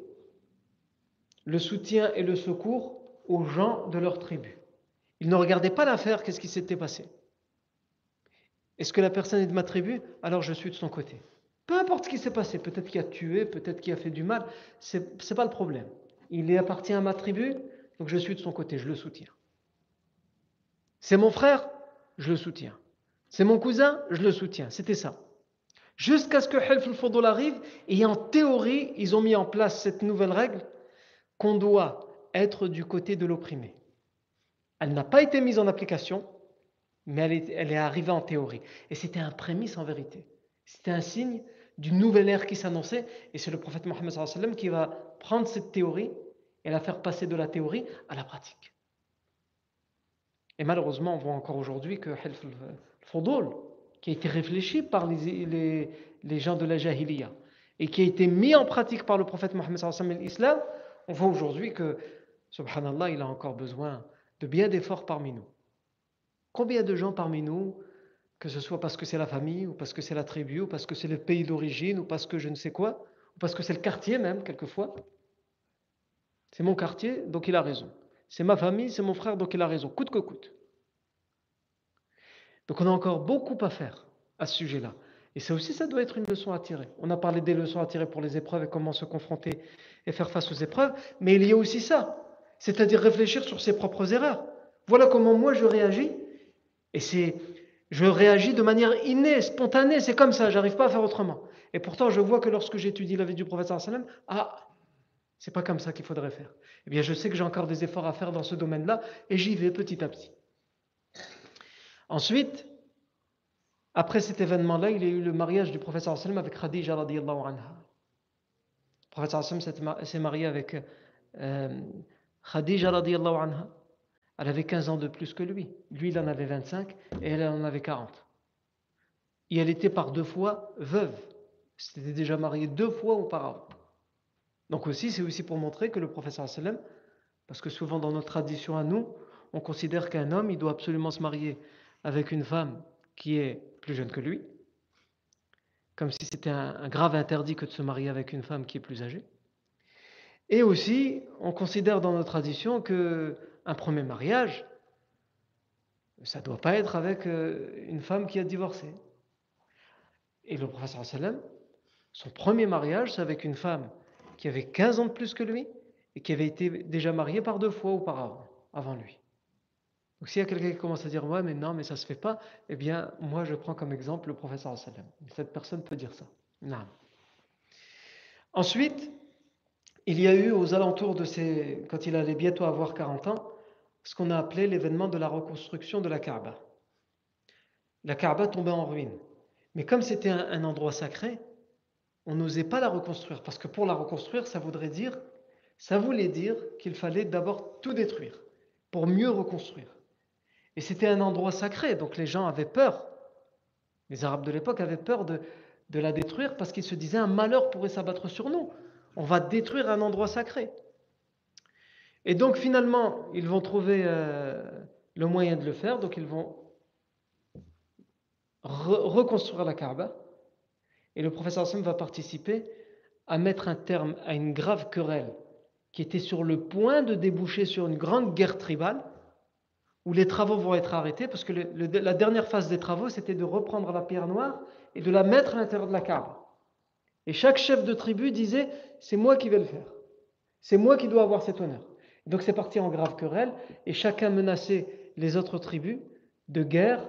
le 1.45 1.59
soutien 1.59 2.11
et 2.13 2.23
le 2.23 2.35
secours 2.35 3.01
aux 3.27 3.43
gens 3.43 3.87
de 3.87 3.99
leur 3.99 4.19
tribu. 4.19 4.57
Ils 5.19 5.29
ne 5.29 5.35
regardaient 5.35 5.69
pas 5.69 5.85
l'affaire, 5.85 6.23
qu'est-ce 6.23 6.39
qui 6.39 6.47
s'était 6.47 6.75
passé. 6.75 7.05
Est-ce 8.77 8.91
que 8.91 9.01
la 9.01 9.09
personne 9.09 9.41
est 9.41 9.47
de 9.47 9.53
ma 9.53 9.63
tribu? 9.63 10.01
Alors 10.21 10.41
je 10.41 10.53
suis 10.53 10.69
de 10.69 10.75
son 10.75 10.89
côté. 10.89 11.21
Peu 11.65 11.79
importe 11.79 12.05
ce 12.05 12.09
qui 12.09 12.17
s'est 12.17 12.33
passé, 12.33 12.59
peut-être 12.59 12.89
qu'il 12.89 12.99
a 12.99 13.05
tué, 13.05 13.45
peut-être 13.45 13.79
qu'il 13.79 13.93
a 13.93 13.97
fait 13.97 14.09
du 14.09 14.23
mal, 14.23 14.45
ce 14.79 14.97
n'est 14.97 15.35
pas 15.35 15.45
le 15.45 15.49
problème. 15.49 15.87
Il 16.29 16.57
appartient 16.57 16.93
à 16.93 16.99
ma 16.99 17.13
tribu, 17.13 17.55
donc 17.99 18.09
je 18.09 18.17
suis 18.17 18.35
de 18.35 18.39
son 18.39 18.51
côté, 18.51 18.77
je 18.77 18.87
le 18.87 18.95
soutiens. 18.95 19.31
C'est 20.99 21.17
mon 21.17 21.31
frère, 21.31 21.69
je 22.17 22.31
le 22.31 22.37
soutiens. 22.37 22.77
C'est 23.29 23.43
mon 23.43 23.59
cousin, 23.59 24.01
je 24.09 24.21
le 24.21 24.31
soutiens. 24.31 24.69
C'était 24.69 24.93
ça. 24.93 25.19
Jusqu'à 25.95 26.41
ce 26.41 26.47
que 26.47 26.57
Helf 26.57 26.87
al 27.03 27.25
arrive, 27.25 27.61
et 27.87 28.05
en 28.05 28.15
théorie, 28.15 28.91
ils 28.97 29.15
ont 29.15 29.21
mis 29.21 29.35
en 29.35 29.45
place 29.45 29.81
cette 29.81 30.01
nouvelle 30.01 30.31
règle 30.31 30.65
qu'on 31.37 31.55
doit 31.55 32.07
être 32.33 32.67
du 32.67 32.85
côté 32.85 33.15
de 33.15 33.25
l'opprimé. 33.25 33.75
Elle 34.79 34.93
n'a 34.93 35.03
pas 35.03 35.21
été 35.21 35.39
mise 35.41 35.59
en 35.59 35.67
application, 35.67 36.25
mais 37.05 37.21
elle 37.51 37.71
est, 37.71 37.77
arrivée 37.77 38.11
en 38.11 38.21
théorie. 38.21 38.61
Et 38.89 38.95
c'était 38.95 39.19
un 39.19 39.31
prémisse 39.31 39.77
en 39.77 39.83
vérité. 39.83 40.25
C'était 40.65 40.91
un 40.91 41.01
signe 41.01 41.41
d'une 41.77 41.97
nouvelle 41.97 42.29
ère 42.29 42.45
qui 42.45 42.55
s'annonçait, 42.55 43.05
et 43.33 43.37
c'est 43.37 43.51
le 43.51 43.59
prophète 43.59 43.85
Mohammed 43.85 44.55
qui 44.55 44.69
va 44.69 45.15
prendre 45.19 45.47
cette 45.47 45.71
théorie 45.71 46.11
et 46.63 46.69
la 46.69 46.79
faire 46.79 47.01
passer 47.01 47.27
de 47.27 47.35
la 47.35 47.47
théorie 47.47 47.85
à 48.09 48.15
la 48.15 48.23
pratique. 48.23 48.73
Et 50.59 50.63
malheureusement, 50.63 51.15
on 51.15 51.17
voit 51.17 51.33
encore 51.33 51.57
aujourd'hui 51.57 51.99
que 51.99 52.11
Hilf 52.11 52.41
al 53.13 53.49
qui 54.01 54.09
a 54.09 54.13
été 54.13 54.27
réfléchi 54.27 54.83
par 54.83 55.07
les, 55.07 55.89
gens 56.39 56.55
de 56.55 56.65
la 56.65 56.77
Jahiliya, 56.77 57.31
et 57.79 57.87
qui 57.87 58.01
a 58.01 58.05
été 58.05 58.27
mis 58.27 58.53
en 58.53 58.65
pratique 58.65 59.03
par 59.03 59.17
le 59.17 59.25
prophète 59.25 59.53
Mohammed 59.53 60.21
l'islam, 60.21 60.59
on 61.07 61.13
voit 61.13 61.27
aujourd'hui 61.27 61.73
que, 61.73 61.97
subhanallah, 62.49 63.09
il 63.09 63.21
a 63.21 63.27
encore 63.27 63.55
besoin 63.55 64.05
de 64.39 64.47
bien 64.47 64.67
d'efforts 64.67 65.05
parmi 65.05 65.31
nous. 65.31 65.45
Combien 66.51 66.83
de 66.83 66.95
gens 66.95 67.11
parmi 67.11 67.41
nous, 67.41 67.81
que 68.39 68.49
ce 68.49 68.59
soit 68.59 68.79
parce 68.79 68.97
que 68.97 69.05
c'est 69.05 69.17
la 69.17 69.25
famille, 69.25 69.67
ou 69.67 69.73
parce 69.73 69.93
que 69.93 70.01
c'est 70.01 70.15
la 70.15 70.23
tribu, 70.23 70.61
ou 70.61 70.67
parce 70.67 70.85
que 70.85 70.95
c'est 70.95 71.07
le 71.07 71.17
pays 71.17 71.43
d'origine, 71.43 71.99
ou 71.99 72.05
parce 72.05 72.25
que 72.25 72.37
je 72.37 72.49
ne 72.49 72.55
sais 72.55 72.71
quoi, 72.71 73.05
ou 73.35 73.39
parce 73.39 73.55
que 73.55 73.63
c'est 73.63 73.73
le 73.73 73.79
quartier 73.79 74.17
même, 74.17 74.43
quelquefois, 74.43 74.95
c'est 76.51 76.63
mon 76.63 76.75
quartier, 76.75 77.23
donc 77.25 77.47
il 77.47 77.55
a 77.55 77.61
raison. 77.61 77.91
C'est 78.29 78.43
ma 78.43 78.57
famille, 78.57 78.89
c'est 78.89 79.01
mon 79.01 79.13
frère, 79.13 79.37
donc 79.37 79.53
il 79.53 79.61
a 79.61 79.67
raison, 79.67 79.89
coûte 79.89 80.09
que 80.09 80.19
coûte. 80.19 80.51
Donc 82.67 82.79
on 82.81 82.87
a 82.87 82.89
encore 82.89 83.19
beaucoup 83.19 83.57
à 83.61 83.69
faire 83.69 84.05
à 84.37 84.45
ce 84.45 84.55
sujet-là. 84.55 84.93
Et 85.35 85.39
ça 85.39 85.53
aussi, 85.53 85.73
ça 85.73 85.87
doit 85.87 86.01
être 86.01 86.17
une 86.17 86.25
leçon 86.25 86.51
à 86.51 86.59
tirer. 86.59 86.87
On 86.99 87.09
a 87.09 87.17
parlé 87.17 87.41
des 87.41 87.53
leçons 87.55 87.79
à 87.79 87.87
tirer 87.87 88.05
pour 88.05 88.21
les 88.21 88.37
épreuves 88.37 88.63
et 88.63 88.69
comment 88.69 88.93
se 88.93 89.05
confronter 89.05 89.59
et 90.05 90.11
faire 90.11 90.29
face 90.29 90.51
aux 90.51 90.55
épreuves, 90.55 90.93
mais 91.19 91.35
il 91.35 91.45
y 91.45 91.51
a 91.51 91.55
aussi 91.55 91.79
ça, 91.79 92.17
c'est-à-dire 92.59 92.99
réfléchir 92.99 93.43
sur 93.43 93.61
ses 93.61 93.75
propres 93.75 94.13
erreurs. 94.13 94.43
Voilà 94.87 95.07
comment 95.07 95.33
moi 95.35 95.53
je 95.53 95.65
réagis, 95.65 96.11
et 96.93 96.99
c'est, 96.99 97.35
je 97.91 98.05
réagis 98.05 98.53
de 98.53 98.61
manière 98.61 98.93
innée, 99.05 99.41
spontanée, 99.41 99.99
c'est 99.99 100.15
comme 100.15 100.33
ça, 100.33 100.49
j'arrive 100.49 100.75
pas 100.75 100.85
à 100.85 100.89
faire 100.89 101.03
autrement. 101.03 101.43
Et 101.73 101.79
pourtant, 101.79 102.09
je 102.09 102.21
vois 102.21 102.39
que 102.39 102.49
lorsque 102.49 102.77
j'étudie 102.77 103.15
la 103.15 103.25
vie 103.25 103.35
du 103.35 103.45
prophète 103.45 103.79
sallam, 103.79 104.05
ah, 104.27 104.69
c'est 105.39 105.51
pas 105.51 105.63
comme 105.63 105.79
ça 105.79 105.91
qu'il 105.91 106.05
faudrait 106.05 106.29
faire. 106.31 106.53
Eh 106.85 106.89
bien, 106.89 107.01
je 107.01 107.13
sais 107.13 107.29
que 107.29 107.35
j'ai 107.35 107.43
encore 107.43 107.67
des 107.67 107.83
efforts 107.83 108.05
à 108.05 108.13
faire 108.13 108.31
dans 108.31 108.43
ce 108.43 108.55
domaine-là, 108.55 109.01
et 109.29 109.37
j'y 109.37 109.55
vais 109.55 109.71
petit 109.71 110.03
à 110.03 110.09
petit. 110.09 110.31
Ensuite, 112.09 112.67
après 113.95 114.19
cet 114.19 114.41
événement-là, 114.41 114.91
il 114.91 115.03
y 115.03 115.05
a 115.05 115.09
eu 115.09 115.21
le 115.21 115.33
mariage 115.33 115.71
du 115.71 115.79
professeur 115.79 116.17
sallam 116.17 116.37
avec 116.37 116.59
Khadija 116.59 116.95
radiallahu 116.95 117.39
anha. 117.45 117.82
Sallam 119.15 119.61
s'est 120.03 120.19
marié 120.19 120.45
avec 120.45 120.75
euh, 121.39 121.81
Khadija 122.51 122.91
radiallahu 122.91 123.35
anha. 123.35 123.67
Elle 124.37 124.47
avait 124.47 124.63
15 124.63 124.89
ans 124.89 124.97
de 124.97 125.07
plus 125.07 125.33
que 125.33 125.43
lui. 125.43 125.69
Lui, 125.91 126.09
il 126.09 126.19
en 126.19 126.27
avait 126.27 126.45
25 126.45 126.95
et 127.21 127.31
elle 127.31 127.47
en 127.47 127.63
avait 127.63 127.81
40. 127.81 128.25
Et 129.51 129.57
elle 129.57 129.69
était 129.69 129.89
par 129.89 130.11
deux 130.11 130.23
fois 130.23 130.73
veuve. 130.77 131.15
C'était 131.77 132.13
déjà 132.13 132.37
mariée 132.37 132.67
deux 132.67 132.89
fois 132.89 133.15
auparavant. 133.15 133.67
Donc 134.69 134.87
aussi, 134.87 135.11
c'est 135.11 135.21
aussi 135.21 135.43
pour 135.43 135.57
montrer 135.57 135.91
que 135.91 135.99
le 135.99 136.09
professeur 136.09 136.49
sallam, 136.49 136.79
parce 137.47 137.61
que 137.61 137.69
souvent 137.69 137.99
dans 137.99 138.11
notre 138.11 138.27
tradition 138.27 138.77
à 138.77 138.83
nous, 138.83 139.07
on 139.53 139.59
considère 139.59 140.09
qu'un 140.09 140.31
homme, 140.31 140.49
il 140.49 140.57
doit 140.57 140.71
absolument 140.71 141.11
se 141.11 141.21
marier 141.21 141.59
avec 142.03 142.31
une 142.31 142.43
femme 142.43 142.81
qui 143.15 143.37
est 143.37 143.61
plus 143.81 143.93
jeune 143.93 144.09
que 144.09 144.19
lui. 144.19 144.41
Comme 145.95 146.11
si 146.11 146.25
c'était 146.25 146.49
un, 146.49 146.87
grave 146.89 147.15
interdit 147.15 147.55
que 147.55 147.65
de 147.65 147.71
se 147.71 147.81
marier 147.81 148.09
avec 148.09 148.33
une 148.33 148.43
femme 148.43 148.65
qui 148.65 148.77
est 148.77 148.81
plus 148.81 149.03
âgée. 149.03 149.23
Et 150.49 150.63
aussi, 150.63 151.21
on 151.39 151.51
considère 151.51 152.01
dans 152.01 152.13
nos 152.13 152.23
traditions 152.23 152.81
que 152.81 153.37
un 153.65 153.75
premier 153.75 154.03
mariage, 154.03 154.65
ça 156.23 156.39
ne 156.39 156.43
doit 156.43 156.57
pas 156.57 156.75
être 156.75 156.95
avec 156.95 157.25
euh, 157.27 157.85
une 157.87 158.01
femme 158.01 158.27
qui 158.27 158.39
a 158.39 158.43
divorcé. 158.43 158.93
Et 160.45 160.57
le 160.57 160.67
professeur 160.67 161.05
sallam, 161.05 161.39
son 162.11 162.29
premier 162.29 162.65
mariage, 162.65 163.13
c'est 163.13 163.21
avec 163.21 163.43
une 163.43 163.55
femme 163.55 163.89
qui 164.37 164.47
avait 164.47 164.65
15 164.65 164.99
ans 164.99 165.05
de 165.05 165.11
plus 165.11 165.33
que 165.33 165.43
lui 165.43 165.67
et 166.15 166.21
qui 166.21 166.33
avait 166.33 166.45
été 166.45 166.69
déjà 166.69 167.13
mariée 167.13 167.41
par 167.41 167.59
deux 167.59 167.71
fois 167.71 167.91
auparavant, 167.91 168.45
avant 168.73 168.95
lui. 168.95 169.17
Donc 170.23 170.29
s'il 170.29 170.39
y 170.39 170.43
a 170.43 170.45
quelqu'un 170.45 170.71
qui 170.71 170.77
commence 170.77 171.05
à 171.05 171.09
dire 171.09 171.25
ouais 171.25 171.43
mais 171.43 171.53
non 171.53 171.73
mais 171.73 171.83
ça 171.83 171.97
se 171.97 172.05
fait 172.05 172.15
pas, 172.15 172.39
eh 172.69 172.77
bien 172.77 173.11
moi 173.19 173.43
je 173.43 173.55
prends 173.55 173.75
comme 173.75 173.91
exemple 173.91 174.29
le 174.29 174.33
professeur 174.33 174.77
sallam. 174.77 175.05
Cette 175.35 175.51
personne 175.51 175.83
peut 175.83 175.97
dire 175.97 176.13
ça. 176.13 176.23
Non. 176.61 176.87
Ensuite, 178.53 179.11
il 180.05 180.21
y 180.21 180.29
a 180.29 180.33
eu 180.33 180.51
aux 180.51 180.73
alentours 180.73 181.13
de 181.15 181.25
ces, 181.25 181.85
quand 181.89 182.05
il 182.05 182.15
allait 182.15 182.35
bientôt 182.35 182.63
avoir 182.63 182.93
40 182.93 183.27
ans, 183.27 183.51
ce 184.05 184.15
qu'on 184.15 184.31
a 184.31 184.37
appelé 184.37 184.65
l'événement 184.65 185.09
de 185.09 185.17
la 185.17 185.27
reconstruction 185.27 185.99
de 185.99 186.07
la 186.07 186.19
Kaaba. 186.19 186.57
La 188.05 188.15
Kaaba 188.15 188.47
tombait 188.47 188.71
en 188.71 188.85
ruine. 188.85 189.19
Mais 189.75 189.85
comme 189.85 190.01
c'était 190.01 190.29
un, 190.29 190.63
endroit 190.63 190.93
sacré, 190.93 191.37
on 192.25 192.35
n'osait 192.35 192.63
pas 192.63 192.79
la 192.79 192.87
reconstruire 192.87 193.43
parce 193.43 193.57
que 193.57 193.67
pour 193.67 193.85
la 193.85 193.93
reconstruire, 193.93 194.47
ça 194.47 194.59
voudrait 194.59 194.87
dire, 194.87 195.19
ça 195.77 195.97
voulait 195.97 196.29
dire 196.29 196.55
qu'il 196.79 196.95
fallait 196.95 197.25
d'abord 197.25 197.81
tout 197.81 197.91
détruire 197.91 198.39
pour 198.89 199.05
mieux 199.05 199.29
reconstruire. 199.29 199.93
Et 200.75 200.81
c'était 200.81 201.07
un 201.07 201.21
endroit 201.21 201.51
sacré, 201.51 201.95
donc 201.95 202.17
les 202.17 202.25
gens 202.25 202.47
avaient 202.47 202.65
peur. 202.65 203.05
Les 204.09 204.25
Arabes 204.25 204.45
de 204.45 204.51
l'époque 204.51 204.79
avaient 204.79 204.97
peur 204.97 205.25
de, 205.25 205.39
la 205.91 206.11
détruire 206.11 206.57
parce 206.57 206.71
qu'ils 206.71 206.83
se 206.83 206.95
disaient 206.95 207.17
un 207.17 207.27
malheur 207.27 207.69
pourrait 207.69 207.89
s'abattre 207.89 208.27
sur 208.27 208.49
nous. 208.49 208.71
On 209.15 209.23
va 209.23 209.39
détruire 209.39 209.89
un 209.89 210.01
endroit 210.01 210.27
sacré. 210.27 210.71
Et 212.25 212.33
donc 212.35 212.57
finalement, 212.57 213.27
ils 213.33 213.47
vont 213.47 213.61
trouver 213.61 214.01
euh, 214.05 214.63
le 215.15 215.27
moyen 215.27 215.55
de 215.55 215.65
le 215.65 215.73
faire, 215.73 215.99
donc 215.99 216.17
ils 216.17 216.25
vont 216.25 216.55
reconstruire 218.63 219.65
la 219.65 219.73
Kaaba. 219.73 220.15
Et 221.15 221.21
le 221.21 221.29
professeur 221.29 221.63
Hassan 221.63 221.81
va 221.81 221.93
participer 221.93 222.65
à 223.27 223.37
mettre 223.37 223.67
un 223.67 223.75
terme 223.75 224.15
à 224.25 224.33
une 224.33 224.53
grave 224.53 224.89
querelle 224.89 225.33
qui 225.91 226.01
était 226.01 226.19
sur 226.19 226.43
le 226.43 226.59
point 226.59 227.03
de 227.03 227.13
déboucher 227.13 227.65
sur 227.65 227.85
une 227.87 227.97
grande 227.97 228.33
guerre 228.33 228.57
tribale 228.57 229.03
où 230.05 230.13
les 230.13 230.27
travaux 230.27 230.57
vont 230.57 230.75
être 230.75 230.93
arrêtés, 230.93 231.27
parce 231.27 231.43
que 231.43 231.53
la 231.53 232.13
dernière 232.13 232.47
phase 232.47 232.67
des 232.67 232.79
travaux, 232.79 233.09
c'était 233.09 233.35
de 233.35 233.43
reprendre 233.43 233.91
la 233.91 234.01
pierre 234.01 234.27
noire 234.27 234.59
et 234.95 235.01
de 235.01 235.09
la 235.09 235.23
mettre 235.23 235.55
à 235.55 235.57
l'intérieur 235.57 235.87
de 235.87 235.93
la 235.93 236.01
Kaaba. 236.01 236.39
Et 237.25 237.33
chaque 237.33 237.57
chef 237.57 237.85
de 237.85 237.93
tribu 237.93 238.31
disait, 238.31 238.67
c'est 238.99 239.15
moi 239.15 239.37
qui 239.37 239.49
vais 239.49 239.59
le 239.59 239.65
faire. 239.65 239.87
C'est 240.59 240.77
moi 240.77 240.97
qui 240.97 241.07
dois 241.07 241.23
avoir 241.23 241.41
cet 241.41 241.61
honneur. 241.61 241.81
Donc 242.25 242.41
c'est 242.41 242.53
parti 242.53 242.79
en 242.79 242.89
grave 242.89 243.15
querelle, 243.15 243.53
et 243.85 243.93
chacun 243.93 244.29
menaçait 244.29 244.87
les 245.15 245.37
autres 245.37 245.57
tribus 245.57 245.99
de 246.49 246.63
guerre 246.63 247.07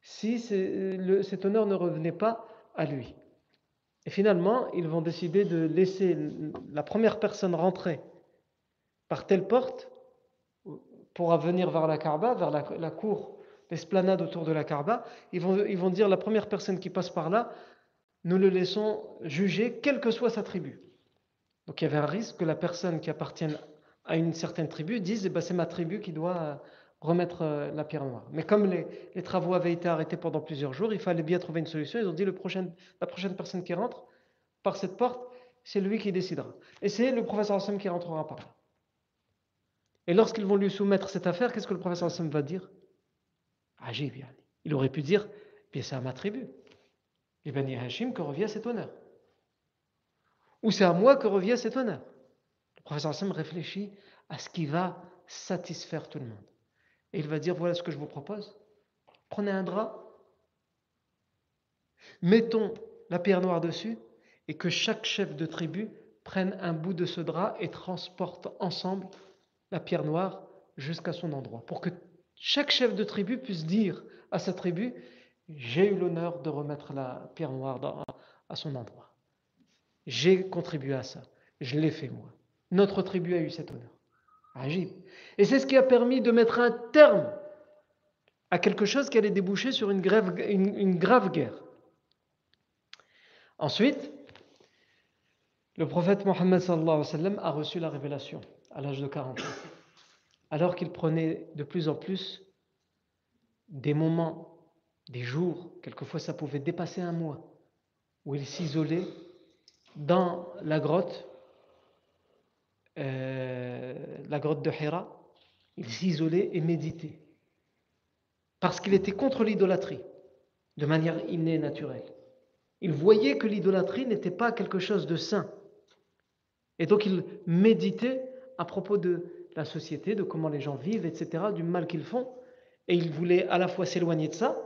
si 0.00 0.38
cet 0.38 1.44
honneur 1.44 1.66
ne 1.66 1.74
revenait 1.74 2.12
pas 2.12 2.46
à 2.74 2.86
lui. 2.86 3.14
Et 4.06 4.10
finalement, 4.10 4.70
ils 4.72 4.88
vont 4.88 5.02
décider 5.02 5.44
de 5.44 5.64
laisser 5.64 6.16
la 6.72 6.82
première 6.82 7.20
personne 7.20 7.54
rentrer 7.54 8.00
par 9.08 9.26
telle 9.26 9.46
porte 9.46 9.91
pour 11.14 11.36
venir 11.36 11.70
vers 11.70 11.86
la 11.86 11.98
Kaaba, 11.98 12.34
vers 12.34 12.50
la, 12.50 12.90
cour, 12.90 13.38
l'esplanade 13.70 14.22
autour 14.22 14.44
de 14.44 14.52
la 14.52 14.64
Kaaba, 14.64 15.04
ils 15.32 15.40
vont, 15.40 15.64
ils 15.64 15.78
vont 15.78 15.90
dire 15.90 16.08
la 16.08 16.16
première 16.16 16.48
personne 16.48 16.78
qui 16.78 16.90
passe 16.90 17.10
par 17.10 17.30
là, 17.30 17.52
nous 18.24 18.38
le 18.38 18.48
laissons 18.48 19.02
juger, 19.22 19.80
quelle 19.82 20.00
que 20.00 20.10
soit 20.10 20.30
sa 20.30 20.42
tribu. 20.42 20.80
Donc 21.66 21.80
il 21.80 21.84
y 21.84 21.88
avait 21.88 21.98
un 21.98 22.06
risque 22.06 22.38
que 22.38 22.44
la 22.44 22.54
personne 22.54 23.00
qui 23.00 23.10
appartient 23.10 23.46
à 24.04 24.16
une 24.16 24.32
certaine 24.32 24.68
tribu 24.68 25.00
dise 25.00 25.26
eh 25.26 25.28
ben, 25.28 25.40
c'est 25.40 25.54
ma 25.54 25.66
tribu 25.66 26.00
qui 26.00 26.12
doit 26.12 26.62
remettre 27.00 27.42
euh, 27.42 27.72
la 27.72 27.84
pierre 27.84 28.04
noire. 28.04 28.24
Mais 28.32 28.44
comme 28.44 28.66
les, 28.66 29.22
travaux 29.22 29.54
avaient 29.54 29.72
été 29.72 29.88
arrêtés 29.88 30.16
pendant 30.16 30.40
plusieurs 30.40 30.72
jours, 30.72 30.92
il 30.92 31.00
fallait 31.00 31.22
bien 31.22 31.38
trouver 31.38 31.60
une 31.60 31.66
solution. 31.66 31.98
Ils 31.98 32.08
ont 32.08 32.12
dit 32.12 32.24
le 32.24 32.34
la 33.00 33.06
prochaine 33.06 33.36
personne 33.36 33.64
qui 33.64 33.74
rentre 33.74 34.04
par 34.62 34.76
cette 34.76 34.96
porte, 34.96 35.20
c'est 35.64 35.80
lui 35.80 35.98
qui 35.98 36.12
décidera. 36.12 36.52
Et 36.80 36.88
c'est 36.88 37.10
le 37.10 37.24
professeur 37.24 37.56
Hassan 37.56 37.78
qui 37.78 37.88
rentrera 37.88 38.26
par 38.26 38.38
là. 38.38 38.44
Et 40.06 40.14
lorsqu'ils 40.14 40.46
vont 40.46 40.56
lui 40.56 40.70
soumettre 40.70 41.08
cette 41.08 41.26
affaire, 41.26 41.52
qu'est-ce 41.52 41.66
que 41.66 41.74
le 41.74 41.80
professeur 41.80 42.06
Hassan 42.06 42.28
va 42.28 42.42
dire? 42.42 42.70
Il 44.64 44.74
aurait 44.74 44.88
pu 44.88 45.02
dire 45.02 45.28
bien 45.72 45.82
c'est 45.82 45.94
à 45.94 46.00
ma 46.00 46.12
tribu. 46.12 46.48
Et 47.44 47.52
Bani 47.52 47.76
Hashim 47.76 48.12
que 48.12 48.22
revient 48.22 48.48
cet 48.48 48.66
honneur? 48.66 48.90
Ou 50.62 50.70
c'est 50.70 50.84
à 50.84 50.92
moi 50.92 51.16
que 51.16 51.26
revient 51.26 51.58
cet 51.58 51.76
honneur? 51.76 52.00
Le 52.76 52.82
professeur 52.82 53.10
Hassan 53.10 53.30
réfléchit 53.30 53.90
à 54.28 54.38
ce 54.38 54.48
qui 54.48 54.66
va 54.66 55.02
satisfaire 55.26 56.08
tout 56.08 56.18
le 56.18 56.26
monde. 56.26 56.44
Et 57.12 57.18
il 57.18 57.28
va 57.28 57.38
dire 57.38 57.54
voilà 57.54 57.74
ce 57.74 57.82
que 57.82 57.90
je 57.90 57.98
vous 57.98 58.06
propose. 58.06 58.56
Prenez 59.28 59.50
un 59.50 59.62
drap, 59.62 60.04
mettons 62.20 62.74
la 63.10 63.18
pierre 63.18 63.40
noire 63.40 63.60
dessus, 63.60 63.98
et 64.48 64.56
que 64.56 64.68
chaque 64.68 65.04
chef 65.04 65.34
de 65.36 65.46
tribu 65.46 65.90
prenne 66.24 66.56
un 66.60 66.72
bout 66.72 66.94
de 66.94 67.06
ce 67.06 67.20
drap 67.20 67.56
et 67.60 67.70
transporte 67.70 68.48
ensemble 68.60 69.06
la 69.72 69.80
pierre 69.80 70.04
noire 70.04 70.46
jusqu'à 70.76 71.12
son 71.12 71.32
endroit, 71.32 71.64
pour 71.66 71.80
que 71.80 71.90
chaque 72.36 72.70
chef 72.70 72.94
de 72.94 73.02
tribu 73.02 73.38
puisse 73.38 73.64
dire 73.66 74.04
à 74.30 74.38
sa 74.38 74.52
tribu, 74.52 74.94
j'ai 75.48 75.90
eu 75.90 75.96
l'honneur 75.96 76.40
de 76.42 76.50
remettre 76.50 76.92
la 76.92 77.32
pierre 77.34 77.50
noire 77.50 78.04
à 78.48 78.54
son 78.54 78.74
endroit. 78.76 79.14
J'ai 80.06 80.48
contribué 80.48 80.94
à 80.94 81.02
ça. 81.02 81.22
Je 81.60 81.78
l'ai 81.78 81.90
fait 81.90 82.08
moi. 82.08 82.28
Notre 82.70 83.02
tribu 83.02 83.34
a 83.34 83.40
eu 83.40 83.50
cet 83.50 83.70
honneur. 83.70 83.90
Agib. 84.54 84.90
Et 85.38 85.44
c'est 85.44 85.58
ce 85.58 85.66
qui 85.66 85.76
a 85.76 85.82
permis 85.82 86.20
de 86.20 86.30
mettre 86.30 86.58
un 86.58 86.70
terme 86.92 87.32
à 88.50 88.58
quelque 88.58 88.84
chose 88.84 89.08
qui 89.08 89.16
allait 89.16 89.30
déboucher 89.30 89.72
sur 89.72 89.90
une, 89.90 90.04
une 90.04 90.98
grave 90.98 91.30
guerre. 91.30 91.54
Ensuite, 93.58 94.12
le 95.76 95.88
prophète 95.88 96.26
Mohammed 96.26 96.62
a 97.38 97.50
reçu 97.50 97.78
la 97.78 97.88
révélation 97.88 98.42
à 98.74 98.80
l'âge 98.80 99.00
de 99.00 99.06
40 99.06 99.40
ans, 99.40 99.44
alors 100.50 100.74
qu'il 100.74 100.90
prenait 100.90 101.48
de 101.54 101.64
plus 101.64 101.88
en 101.88 101.94
plus 101.94 102.42
des 103.68 103.94
moments, 103.94 104.58
des 105.08 105.22
jours, 105.22 105.72
quelquefois 105.82 106.20
ça 106.20 106.34
pouvait 106.34 106.58
dépasser 106.58 107.00
un 107.00 107.12
mois, 107.12 107.54
où 108.24 108.34
il 108.34 108.46
s'isolait 108.46 109.06
dans 109.96 110.52
la 110.62 110.78
grotte, 110.80 111.26
euh, 112.98 113.94
la 114.28 114.38
grotte 114.38 114.62
de 114.62 114.70
Hira, 114.70 115.08
il 115.76 115.88
s'isolait 115.88 116.50
et 116.52 116.60
méditait, 116.60 117.18
parce 118.60 118.80
qu'il 118.80 118.94
était 118.94 119.12
contre 119.12 119.44
l'idolâtrie, 119.44 120.00
de 120.76 120.86
manière 120.86 121.18
innée 121.28 121.58
naturelle. 121.58 122.04
Il 122.80 122.92
voyait 122.92 123.38
que 123.38 123.46
l'idolâtrie 123.46 124.06
n'était 124.06 124.30
pas 124.30 124.52
quelque 124.52 124.78
chose 124.78 125.06
de 125.06 125.16
sain. 125.16 125.50
Et 126.78 126.86
donc 126.86 127.06
il 127.06 127.24
méditait 127.46 128.31
à 128.62 128.64
propos 128.64 128.96
de 128.96 129.48
la 129.56 129.64
société, 129.64 130.14
de 130.14 130.22
comment 130.22 130.48
les 130.48 130.60
gens 130.60 130.76
vivent, 130.76 131.04
etc., 131.04 131.46
du 131.52 131.64
mal 131.64 131.88
qu'ils 131.88 132.04
font. 132.04 132.28
Et 132.86 132.94
il 132.94 133.10
voulait 133.10 133.48
à 133.48 133.58
la 133.58 133.66
fois 133.66 133.86
s'éloigner 133.86 134.28
de 134.28 134.34
ça 134.34 134.56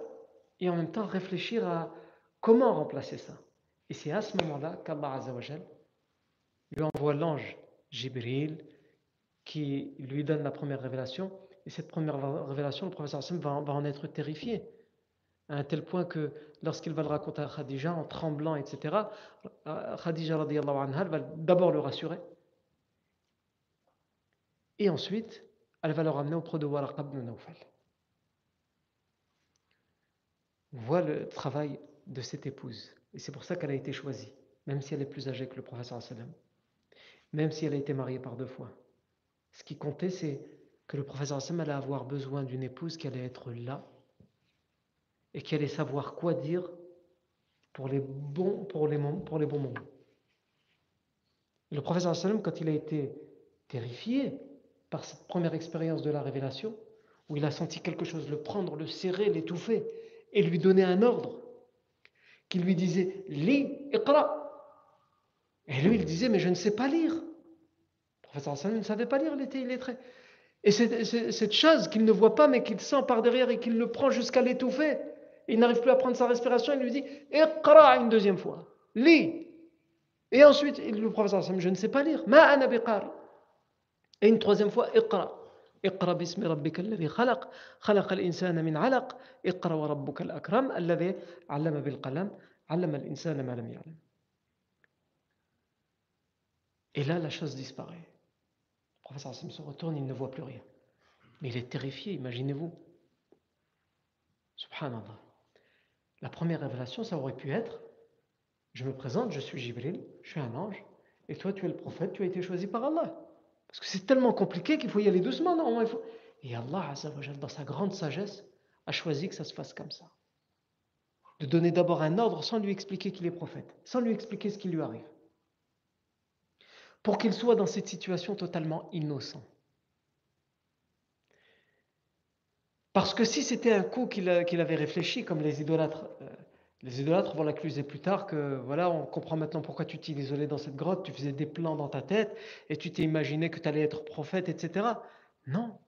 et 0.61 0.68
en 0.68 0.76
même 0.76 0.92
temps 0.92 1.06
réfléchir 1.06 1.66
à 1.66 1.94
comment 2.42 2.74
remplacer 2.74 3.16
ça. 3.16 3.32
Et 3.88 3.94
c'est 3.94 4.12
à 4.12 4.20
ce 4.20 4.37
moment-là 4.37 4.78
qu'Allah 4.85 5.20
lui 6.72 6.85
envoie 6.94 7.14
l'ange 7.14 7.56
Jibril 7.90 8.59
qui 9.46 9.94
lui 9.98 10.24
donne 10.24 10.42
la 10.42 10.50
première 10.50 10.82
révélation. 10.82 11.30
Et 11.64 11.70
cette 11.70 11.88
première 11.88 12.46
révélation, 12.46 12.87
le 12.87 12.92
professeur 12.92 13.20
Hassan 13.20 13.38
va, 13.38 13.50
en 13.50 13.85
être 13.87 14.06
terrifié 14.09 14.62
à 15.48 15.56
un 15.56 15.64
tel 15.64 15.85
point 15.85 16.04
que 16.04 16.32
lorsqu'il 16.62 16.92
va 16.92 17.02
le 17.02 17.09
raconter 17.09 17.40
à 17.40 17.48
Khadija 17.48 17.94
en 17.94 18.04
tremblant, 18.04 18.56
etc., 18.56 18.94
Khadija 19.64 20.38
anha, 20.38 21.04
va 21.04 21.20
d'abord 21.20 21.72
le 21.72 21.78
rassurer 21.78 22.18
et 24.79 24.91
ensuite, 24.91 25.45
elle 25.83 25.93
va 25.93 26.03
le 26.03 26.11
ramener 26.11 26.35
auprès 26.35 26.59
de 26.59 26.67
Waraq 26.67 26.99
ibn 26.99 27.21
Nawfal. 27.21 27.55
On 30.73 30.79
voit 30.79 31.01
le 31.01 31.29
travail 31.29 31.79
de 32.07 32.21
cette 32.21 32.47
épouse. 32.47 32.91
Et 33.15 33.19
c'est 33.19 33.33
pour 33.33 33.45
ça 33.45 33.57
qu'elle 33.57 33.71
a 33.71 33.75
été 33.75 33.93
choisie, 33.93 34.33
même 34.67 34.83
si 34.83 34.95
elle 34.95 35.03
est 35.03 35.07
plus 35.07 35.29
âgée 35.29 35.49
que 35.49 35.57
le 35.57 35.62
professeur 35.62 36.03
sallam, 36.03 36.31
même 37.33 37.51
si 37.51 37.65
elle 37.65 37.73
a 37.73 37.77
été 37.77 37.95
mariée 37.95 38.19
par 38.19 38.37
deux 38.37 38.47
fois. 38.47 38.71
Ce 39.53 39.65
qui 39.65 39.77
comptait, 39.77 40.11
c'est 40.11 40.41
que 40.87 40.97
le 40.97 41.05
professeur 41.05 41.41
sallam 41.41 41.61
allait 41.61 41.73
avoir 41.73 42.05
besoin 42.05 42.43
d'une 42.43 42.62
épouse 42.62 42.97
qui 42.97 43.07
allait 43.07 43.25
être 43.25 43.53
là 43.53 43.87
et 45.33 45.41
qui 45.41 45.55
allait 45.55 45.69
savoir 45.69 46.15
quoi 46.15 46.35
dire 46.35 46.69
pour 47.73 47.89
les 47.89 48.01
bons, 48.01 48.65
pour 48.65 48.89
les, 48.89 48.97
les 48.99 49.47
bons 49.47 49.61
moments. 49.61 49.87
Le 51.71 51.81
professeur 51.81 52.15
sallam, 52.15 52.43
quand 52.43 52.61
il 52.61 52.69
a 52.69 52.73
été 52.73 53.12
terrifié 53.69 54.39
par 54.96 55.04
cette 55.04 55.26
première 55.28 55.52
expérience 55.52 56.00
de 56.00 56.09
la 56.09 56.22
révélation, 56.22 56.74
où 57.28 57.37
il 57.37 57.44
a 57.44 57.50
senti 57.50 57.80
quelque 57.80 58.06
chose 58.06 58.30
le 58.30 58.38
prendre, 58.38 58.76
le 58.76 58.87
serrer, 58.87 59.28
l'étouffer, 59.28 59.85
et 60.32 60.42
lui 60.42 60.59
donner 60.59 60.85
un 60.85 61.02
ordre. 61.02 61.42
qui 62.48 62.61
lui 62.61 62.74
disait 62.74 63.22
Lis, 63.28 63.90
iqra. 63.92 64.24
Et 65.66 65.82
lui, 65.82 65.96
il 65.96 66.06
disait 66.06 66.30
Mais 66.30 66.38
je 66.38 66.48
ne 66.48 66.54
sais 66.54 66.74
pas 66.74 66.88
lire. 66.88 67.12
Le 67.12 68.22
professeur 68.22 68.56
sallam 68.56 68.78
ne 68.78 68.85
savait 68.85 69.04
pas 69.04 69.18
lire, 69.18 69.35
il 69.35 69.42
était. 69.42 69.98
Et 70.64 70.70
cette 70.70 71.52
chose 71.52 71.88
qu'il 71.88 72.06
ne 72.06 72.12
voit 72.12 72.35
pas, 72.35 72.48
mais 72.48 72.62
qu'il 72.62 72.80
sent 72.80 73.02
par 73.06 73.20
derrière 73.20 73.50
et 73.50 73.61
qu'il 73.61 73.76
le 73.76 73.92
prend 73.92 74.09
jusqu'à 74.09 74.40
l'étouffer, 74.40 74.96
il 75.46 75.59
n'arrive 75.59 75.80
plus 75.80 75.90
à 75.90 75.96
prendre 75.96 76.16
sa 76.16 76.26
respiration, 76.26 76.72
il 76.72 76.80
lui 76.80 76.90
dit 76.90 77.04
Iqra 77.35 77.98
une 77.98 78.09
deuxième 78.09 78.38
fois. 78.38 78.66
Lis. 78.94 79.46
Et 80.32 80.42
ensuite, 80.42 80.78
le 80.78 81.11
professeur 81.11 81.44
sallam 81.44 81.61
Je 81.61 81.68
ne 81.68 81.74
sais 81.74 81.90
pas 81.90 82.02
lire. 82.02 82.22
Ma. 82.26 82.56
Et 84.21 84.28
une 84.28 84.39
troisième 84.39 84.71
fois 84.71 84.89
Iqra. 84.95 85.38
اقرأ 85.86 86.13
باسم 86.13 86.43
ربك 86.43 86.80
الذي 86.80 87.08
خلق 87.08 87.50
خلق 87.80 88.13
الإنسان 88.13 88.65
من 88.65 88.78
علق 88.78 89.17
اقرأ 89.45 89.74
وربك 89.74 90.21
الأكرم 90.21 90.71
الذي 90.71 91.15
علم 91.50 91.82
بالقلم 91.82 92.38
علم 92.69 92.95
الإنسان 92.95 93.45
ما 93.45 93.56
لم 93.56 93.71
يعلم 93.71 93.95
Et 96.93 97.04
là, 97.04 97.17
la 97.17 97.32
chose 97.32 97.56
disparaît. 97.56 97.95
Le 97.95 99.02
professeur 99.02 99.32
Hassan 99.32 99.50
se 99.50 99.62
retourne, 99.63 99.97
il 99.97 100.06
ne 100.06 100.13
voit 100.13 100.30
plus 100.30 100.43
rien. 100.43 100.62
Mais 101.41 101.50
il 101.50 101.58
est 101.58 101.69
terrifié, 101.69 102.13
imaginez-vous. 102.13 102.71
Subhanallah. 104.58 105.17
La 106.21 106.30
première 106.30 106.60
révélation, 106.60 107.04
ça 107.04 107.17
aurait 107.17 107.36
pu 107.36 107.52
être 107.52 107.82
je 108.74 108.86
me 108.86 108.93
présente, 108.93 109.32
je 109.32 109.39
suis 109.39 109.60
Jibril, 109.60 110.02
je 110.24 110.30
suis 110.30 110.39
un 110.39 110.54
ange, 110.56 110.84
et 111.28 111.36
toi, 111.36 111.52
tu 111.52 111.65
es 111.65 111.67
le 111.67 111.76
prophète, 111.76 112.13
tu 112.13 112.24
as 112.24 112.26
été 112.26 112.41
choisi 112.41 112.67
par 112.67 112.84
Allah. 112.86 113.13
Parce 113.77 113.93
que 113.93 113.99
c'est 113.99 114.07
tellement 114.07 114.33
compliqué 114.33 114.79
qu'il 114.79 114.89
faut 114.89 115.01
y 115.01 115.09
aller 115.09 115.21
doucement. 115.21 115.55
Non. 115.55 115.87
Et 116.43 116.57
Allah, 116.57 116.95
dans 117.39 117.49
sa 117.49 117.62
grande 117.62 117.93
sagesse, 117.93 118.43
a 118.87 118.93
choisi 118.93 119.29
que 119.29 119.35
ça 119.35 119.45
se 119.45 119.53
fasse 119.53 119.75
comme 119.75 119.91
ça. 119.91 120.11
De 121.41 121.47
donner 121.47 121.73
d'abord 121.73 122.01
un 122.01 122.19
ordre 122.19 122.43
sans 122.43 122.59
lui 122.59 122.73
expliquer 122.73 123.12
qu'il 123.12 123.27
est 123.27 123.31
prophète, 123.31 123.77
sans 123.85 124.01
lui 124.01 124.12
expliquer 124.12 124.49
ce 124.49 124.57
qui 124.57 124.69
lui 124.69 124.81
arrive. 124.81 125.07
Pour 127.03 127.19
qu'il 127.19 127.35
soit 127.35 127.55
dans 127.55 127.67
cette 127.67 127.87
situation 127.87 128.35
totalement 128.35 128.89
innocent. 128.93 129.45
Parce 132.95 133.12
que 133.12 133.25
si 133.25 133.43
c'était 133.43 133.75
un 133.75 133.83
coup 133.83 134.07
qu'il 134.07 134.31
avait 134.31 134.75
réfléchi, 134.75 135.23
comme 135.27 135.43
les 135.43 135.61
idolâtres 135.61 136.09
euh, 136.23 136.35
les 136.83 137.01
idolâtres 137.01 137.35
vont 137.35 137.43
l'accuser 137.43 137.83
plus 137.83 138.01
tard 138.01 138.27
que 138.27 138.57
voilà, 138.65 138.91
on 138.91 139.07
comprend 139.07 139.37
maintenant 139.37 139.62
pourquoi 139.62 139.85
tu 139.85 139.99
t'es 139.99 140.12
isolé 140.12 140.47
dans 140.47 140.59
cette 140.59 140.77
grotte, 140.77 141.05
tu 141.05 141.12
faisais 141.12 141.33
des 141.33 141.47
plans 141.47 141.75
dans 141.75 141.89
ta 141.89 142.03
tête 142.03 142.37
et 142.69 142.77
tu 142.77 142.93
t'es 142.93 143.03
imaginé 143.03 143.51
que 143.51 143.59
tu 143.59 143.69
allais 143.69 143.83
être 143.83 144.05
prophète, 144.05 144.49
etc. 144.49 144.87
Non. 145.47 145.79